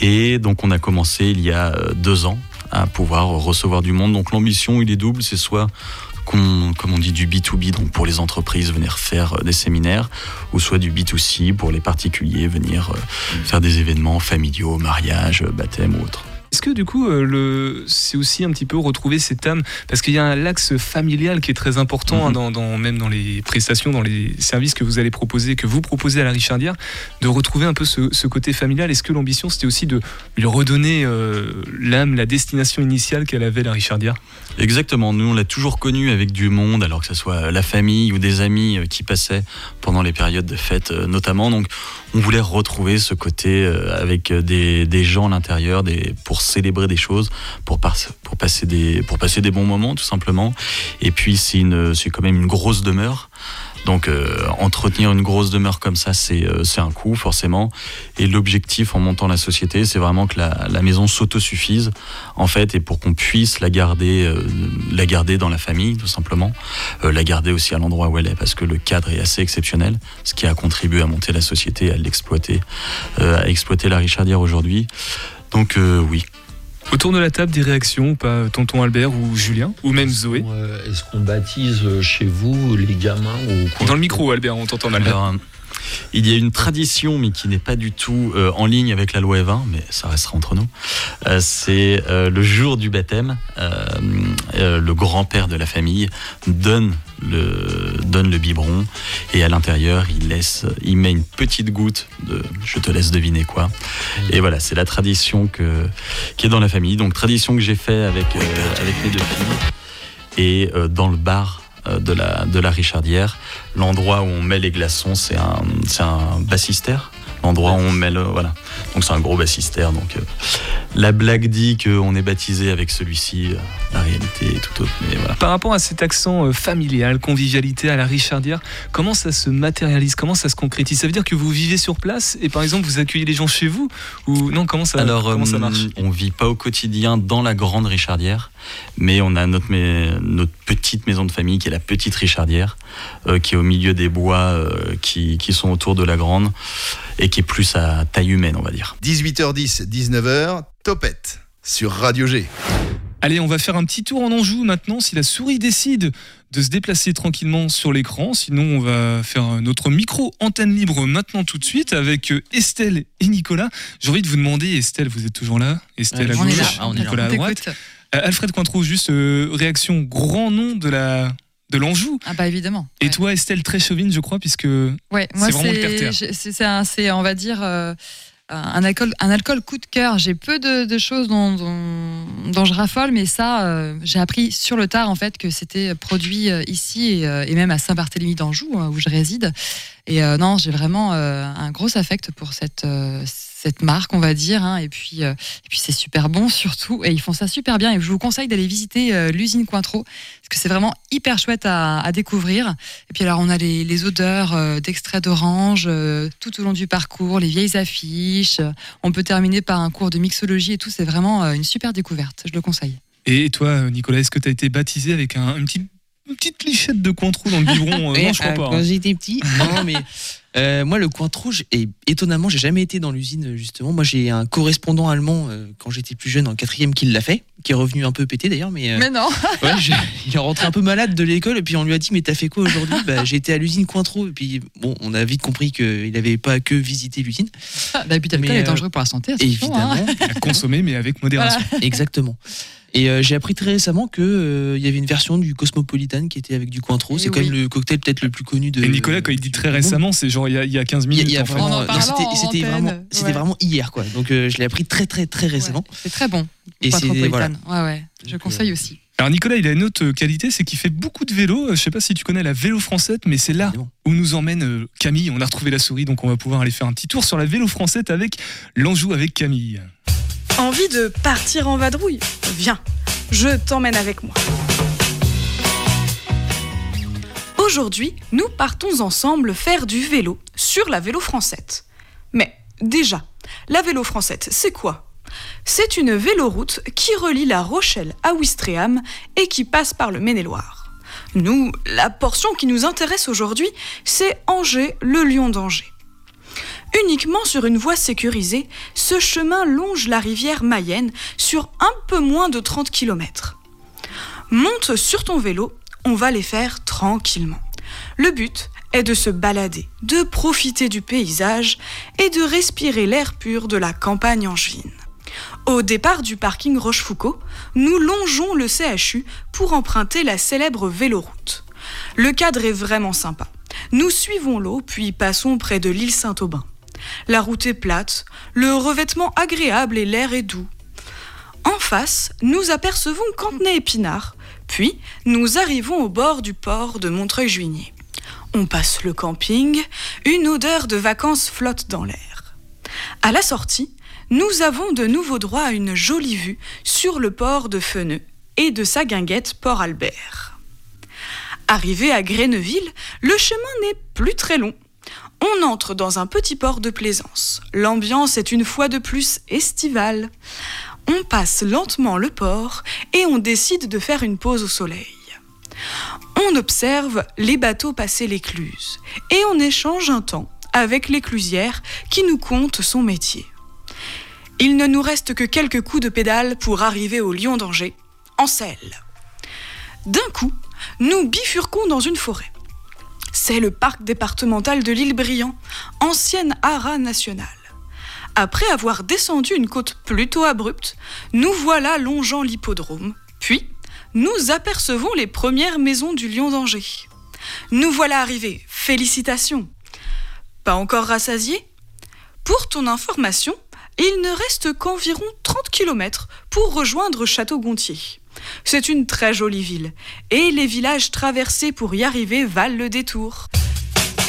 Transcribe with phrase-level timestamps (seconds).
[0.00, 2.38] Et donc on a commencé il y a euh, deux ans
[2.70, 4.12] à pouvoir recevoir du monde.
[4.12, 5.68] Donc l'ambition, il est double, c'est soit
[6.24, 10.10] qu'on, comme on dit, du B2B, donc pour les entreprises venir faire euh, des séminaires,
[10.52, 12.98] ou soit du B2C pour les particuliers venir euh,
[13.44, 16.24] faire des événements familiaux, mariage, baptême ou autre.
[16.54, 17.82] Est-ce que du coup, euh, le...
[17.88, 21.40] c'est aussi un petit peu retrouver cette âme Parce qu'il y a un axe familial
[21.40, 24.84] qui est très important, hein, dans, dans- même dans les prestations, dans les services que
[24.84, 26.74] vous allez proposer, que vous proposez à la Richardière,
[27.22, 28.88] de retrouver un peu ce, ce côté familial.
[28.92, 30.00] Est-ce que l'ambition, c'était aussi de
[30.36, 31.50] lui redonner euh,
[31.80, 34.14] l'âme, la destination initiale qu'elle avait, la Richardière
[34.56, 38.12] Exactement, nous on l'a toujours connu avec du monde, alors que ce soit la famille
[38.12, 39.42] ou des amis euh, qui passaient
[39.80, 41.50] pendant les périodes de fête euh, notamment.
[41.50, 41.66] Donc
[42.14, 45.82] on voulait retrouver ce côté euh, avec des, gens à l'intérieur
[46.24, 47.30] pour célébrer des choses,
[47.64, 50.54] pour, passer des, bons moments tout simplement.
[51.00, 51.60] Et puis c'est
[52.10, 53.30] quand même une grosse demeure.
[53.84, 57.70] Donc euh, entretenir une grosse demeure comme ça, c'est euh, un coût forcément.
[58.18, 61.90] Et l'objectif en montant la société, c'est vraiment que la, la maison s'autosuffise
[62.36, 64.42] en fait, et pour qu'on puisse la garder, euh,
[64.90, 66.52] la garder dans la famille tout simplement,
[67.04, 69.42] Euh, la garder aussi à l'endroit où elle est, parce que le cadre est assez
[69.42, 72.60] exceptionnel, ce qui a contribué à monter la société, à l'exploiter,
[73.18, 74.86] à exploiter la Richardière aujourd'hui.
[75.50, 75.76] Donc
[76.10, 76.24] oui.
[76.92, 80.44] Autour de la table, des réactions ou pas Tonton Albert ou Julien Ou même Zoé
[80.46, 83.36] Euh, Est-ce qu'on baptise euh, chez vous les gamins
[83.80, 85.02] ou Dans le micro, Albert, on t'entend mal.
[85.06, 85.32] Alors, euh,
[86.12, 89.12] il y a une tradition, mais qui n'est pas du tout euh, en ligne avec
[89.12, 90.66] la loi Evin, mais ça restera entre nous.
[91.26, 93.70] Euh, c'est euh, le jour du baptême, euh,
[94.54, 96.08] euh, le grand-père de la famille
[96.46, 96.94] donne
[97.30, 98.84] le, donne le biberon
[99.32, 103.44] et à l'intérieur, il laisse, il met une petite goutte de, je te laisse deviner
[103.44, 103.70] quoi.
[104.30, 105.86] Et voilà, c'est la tradition que,
[106.36, 106.96] qui est dans la famille.
[106.96, 108.40] Donc tradition que j'ai fait avec euh,
[108.80, 109.56] avec mes deux filles
[110.36, 113.38] et euh, dans le bar euh, de la, de la Richardière.
[113.76, 115.62] L'endroit où on met les glaçons, c'est un,
[116.00, 117.10] un bassistère.
[117.42, 118.22] L'endroit où on met le.
[118.22, 118.54] Voilà.
[118.94, 119.92] Donc c'est un gros bassistère.
[119.92, 120.20] Donc euh,
[120.94, 123.48] la blague dit qu'on est baptisé avec celui-ci.
[123.52, 123.56] euh,
[123.92, 124.92] la réalité est tout autre.
[125.08, 125.34] Mais voilà.
[125.34, 128.60] Par rapport à cet accent euh, familial, convivialité à la Richardière,
[128.92, 130.14] comment ça se matérialise?
[130.14, 131.00] Comment ça se concrétise?
[131.00, 133.46] Ça veut dire que vous vivez sur place et par exemple vous accueillez les gens
[133.48, 133.88] chez vous?
[134.26, 135.78] Ou non, comment ça, Alors, comment ça marche?
[135.96, 138.50] on vit pas au quotidien dans la grande Richardière,
[138.96, 142.76] mais on a notre, mais- notre petite maison de famille qui est la petite Richardière,
[143.42, 144.56] qui est au milieu des bois
[145.02, 146.50] qui, qui sont autour de la grande
[147.18, 148.96] et qui est plus à taille humaine, on va dire.
[149.02, 152.46] 18h10, 19h, Topette sur Radio G.
[153.22, 155.00] Allez, on va faire un petit tour en Anjou maintenant.
[155.00, 156.12] Si la souris décide
[156.50, 161.42] de se déplacer tranquillement sur l'écran, sinon on va faire notre micro antenne libre maintenant
[161.42, 163.70] tout de suite avec euh, Estelle et Nicolas.
[163.98, 165.80] J'ai envie de vous demander, Estelle, vous êtes toujours là?
[165.96, 166.68] Estelle à On est gauche, là.
[166.80, 167.04] Ah, on est là.
[167.04, 167.68] Nicolas à droite.
[168.14, 171.32] Euh, Alfred Cointreau, juste euh, réaction grand nom de la
[171.74, 172.18] de l'Anjou.
[172.24, 172.86] Ah bah évidemment.
[173.00, 173.10] Et ouais.
[173.10, 176.12] toi, Estelle, très chauvine, je crois, puisque Ouais, moi C'est vraiment le terre-terre.
[176.12, 177.94] j'ai- c'est, on va dire, euh,
[178.50, 180.18] un alcool, un alcool coup de cœur.
[180.18, 184.52] J'ai peu de, de choses dont, dont, dont je raffole, mais ça, euh, j'ai appris
[184.52, 188.34] sur le tard en fait que c'était produit euh, ici et, et même à Saint-Barthélemy
[188.34, 189.52] d'Anjou hein, où je réside.
[190.06, 192.82] Et euh, non, j'ai vraiment un gros affect pour cette
[193.64, 194.62] cette marque, on va dire.
[194.62, 194.76] hein.
[194.76, 197.92] et puis euh, et puis c'est super bon surtout, et ils font ça super bien.
[197.92, 201.64] Et je vous conseille d'aller visiter euh, l'usine Cointreau parce que c'est vraiment hyper chouette
[201.64, 202.74] à, à découvrir.
[203.10, 206.74] Et puis alors on a les, les odeurs euh, d'extrait d'orange euh, tout au long
[206.74, 208.60] du parcours, les vieilles affiches.
[209.02, 210.90] On peut terminer par un cours de mixologie et tout.
[210.90, 212.42] C'est vraiment euh, une super découverte.
[212.46, 212.98] Je le conseille.
[213.26, 215.86] Et toi, Nicolas, est-ce que tu as été baptisé avec un, une, petite,
[216.28, 218.12] une petite lichette de Cointreau dans le biberon?
[218.14, 218.68] Euh, Non, je crois euh, pas.
[218.68, 218.82] Quand hein.
[218.82, 219.94] j'étais petit, non, mais
[220.56, 223.92] euh, moi, le Cointreau, j- et étonnamment, j'ai jamais été dans l'usine, justement.
[223.92, 227.42] Moi, j'ai un correspondant allemand euh, quand j'étais plus jeune, en quatrième, qui l'a fait,
[227.64, 228.90] qui est revenu un peu pété d'ailleurs, mais.
[228.92, 229.28] euh, Mais non.
[229.62, 229.92] ouais, je-
[230.26, 232.22] il est rentré un peu malade de l'école, et puis on lui a dit, mais
[232.22, 232.94] t'as fait quoi aujourd'hui?
[233.06, 236.36] Bah, J'ai été à l'usine Cointreau, et puis bon, on a vite compris qu'il n'avait
[236.36, 237.48] pas que visité l'usine.
[238.08, 239.32] L'abus d'alcool Mais, est euh, dangereux pour la santé.
[239.32, 239.96] attention, hein.
[240.06, 240.30] Évidemment.
[240.30, 241.60] À consommer, mais avec modération.
[241.82, 242.36] Exactement.
[242.96, 246.28] Et euh, j'ai appris très récemment que euh, il y avait une version du Cosmopolitan
[246.28, 247.16] qui était avec du Cointreau.
[247.16, 247.50] Eh C'est quand oui.
[247.50, 248.84] même le cocktail peut-être le plus connu de.
[248.84, 250.84] Et Nicolas, quand il dit très récemment, c'est genre il y a, il y a
[250.84, 251.38] 15 Il y a- minutes.
[251.48, 253.32] c'était en c'était antenne, vraiment, c'était ouais.
[253.32, 254.04] vraiment hier quoi.
[254.14, 255.82] Donc euh, je l'ai appris très très très récemment.
[255.92, 256.46] C'est très bon.
[256.80, 257.28] Et c'est Quattropolitan.
[257.28, 257.50] voilà.
[257.68, 258.04] Ouais, ouais.
[258.26, 258.98] Je Donc, conseille aussi.
[259.18, 261.68] Alors Nicolas, il a une autre qualité, c'est qu'il fait beaucoup de vélo.
[261.70, 263.72] Je sais pas si tu connais la vélo française, mais c'est là
[264.06, 265.30] où nous emmène Camille.
[265.30, 267.38] On a retrouvé la souris, donc on va pouvoir aller faire un petit tour sur
[267.38, 268.36] la vélo française avec
[268.74, 269.80] l'Anjou avec Camille.
[270.58, 272.20] Envie de partir en vadrouille
[272.56, 272.78] Viens,
[273.32, 274.34] je t'emmène avec moi.
[277.58, 281.86] Aujourd'hui, nous partons ensemble faire du vélo sur la vélo française.
[282.32, 283.24] Mais déjà,
[283.68, 285.10] la vélo française, c'est quoi?
[285.64, 289.02] C'est une véloroute qui relie la Rochelle à Ouistreham
[289.34, 290.92] et qui passe par le Maine-et-Loire.
[291.34, 293.68] Nous, la portion qui nous intéresse aujourd'hui,
[294.04, 295.93] c'est Angers, le Lion d'Angers.
[297.02, 302.48] Uniquement sur une voie sécurisée, ce chemin longe la rivière Mayenne sur un peu moins
[302.48, 303.58] de 30 km.
[304.50, 305.72] Monte sur ton vélo,
[306.04, 307.58] on va les faire tranquillement.
[308.16, 311.78] Le but est de se balader, de profiter du paysage
[312.18, 314.92] et de respirer l'air pur de la campagne angevine.
[315.66, 317.38] Au départ du parking Rochefoucauld,
[317.74, 321.64] nous longeons le CHU pour emprunter la célèbre véloroute.
[322.14, 323.48] Le cadre est vraiment sympa.
[323.90, 326.64] Nous suivons l'eau puis passons près de l'île Saint-Aubin.
[327.28, 330.66] La route est plate, le revêtement agréable et l'air est doux.
[331.64, 334.36] En face, nous apercevons Cantenay-Épinard,
[334.66, 337.94] puis nous arrivons au bord du port de Montreuil-Juigné.
[338.54, 339.82] On passe le camping,
[340.26, 342.54] une odeur de vacances flotte dans l'air.
[343.22, 343.94] À la sortie,
[344.30, 348.22] nous avons de nouveau droit à une jolie vue sur le port de Feneux
[348.56, 350.58] et de sa guinguette Port-Albert.
[351.66, 352.90] Arrivé à Gréneville,
[353.22, 354.74] le chemin n'est plus très long.
[355.44, 357.60] On entre dans un petit port de plaisance.
[357.74, 360.30] L'ambiance est une fois de plus estivale.
[361.06, 362.82] On passe lentement le port
[363.12, 365.14] et on décide de faire une pause au soleil.
[366.40, 372.38] On observe les bateaux passer l'écluse et on échange un temps avec l'éclusière qui nous
[372.38, 373.44] conte son métier.
[374.60, 377.94] Il ne nous reste que quelques coups de pédale pour arriver au Lion d'Angers,
[378.38, 379.02] en selle.
[380.06, 380.52] D'un coup,
[381.00, 382.50] nous bifurquons dans une forêt.
[383.36, 385.56] C'est le parc départemental de l'île Briand,
[385.98, 387.48] ancienne haras nationale.
[388.36, 390.96] Après avoir descendu une côte plutôt abrupte,
[391.32, 393.68] nous voilà longeant l'hippodrome, puis
[394.14, 397.08] nous apercevons les premières maisons du Lion d'Angers.
[397.72, 399.68] Nous voilà arrivés, félicitations.
[400.62, 401.68] Pas encore rassasiés?
[402.44, 403.56] Pour ton information,
[403.98, 407.98] il ne reste qu'environ 30 km pour rejoindre Château-Gontier.
[408.64, 409.92] C'est une très jolie ville,
[410.30, 413.48] et les villages traversés pour y arriver valent le détour.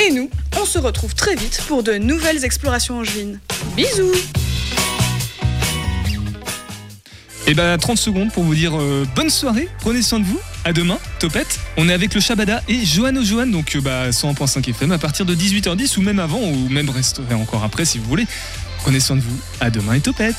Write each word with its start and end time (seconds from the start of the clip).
Et 0.06 0.12
nous, 0.12 0.30
on 0.60 0.66
se 0.66 0.78
retrouve 0.78 1.16
très 1.16 1.36
vite 1.36 1.62
pour 1.68 1.84
de 1.84 1.94
nouvelles 1.94 2.44
explorations 2.44 2.98
en 2.98 3.00
angevines. 3.00 3.40
Bisous 3.76 4.14
et 7.48 7.54
ben 7.54 7.78
30 7.78 7.98
secondes 7.98 8.32
pour 8.32 8.44
vous 8.44 8.56
dire 8.56 8.76
euh, 8.76 9.06
bonne 9.16 9.30
soirée, 9.30 9.70
prenez 9.80 10.02
soin 10.02 10.20
de 10.20 10.26
vous, 10.26 10.40
à 10.64 10.74
demain, 10.74 10.98
Topette. 11.20 11.60
On 11.78 11.88
est 11.90 11.94
avec 11.94 12.14
le 12.16 12.20
Shabada 12.20 12.64
et 12.68 12.84
Johan 12.84 13.22
Johan, 13.22 13.46
donc 13.46 13.76
euh, 13.76 13.82
bah, 13.82 14.10
101.5 14.10 14.68
FM 14.68 14.92
à 14.92 14.98
partir 14.98 15.28
de 15.28 15.36
18h10 15.36 16.00
ou 16.00 16.02
même 16.02 16.18
avant, 16.18 16.42
ou 16.42 16.70
même 16.70 16.90
resterait 16.90 17.36
encore 17.36 17.64
après 17.64 17.86
si 17.86 18.00
vous 18.00 18.06
voulez. 18.06 18.26
Prenez 18.80 19.00
soin 19.00 19.16
de 19.16 19.22
vous, 19.22 19.38
à 19.60 19.70
demain 19.70 19.94
et 19.94 20.02
Topette. 20.02 20.36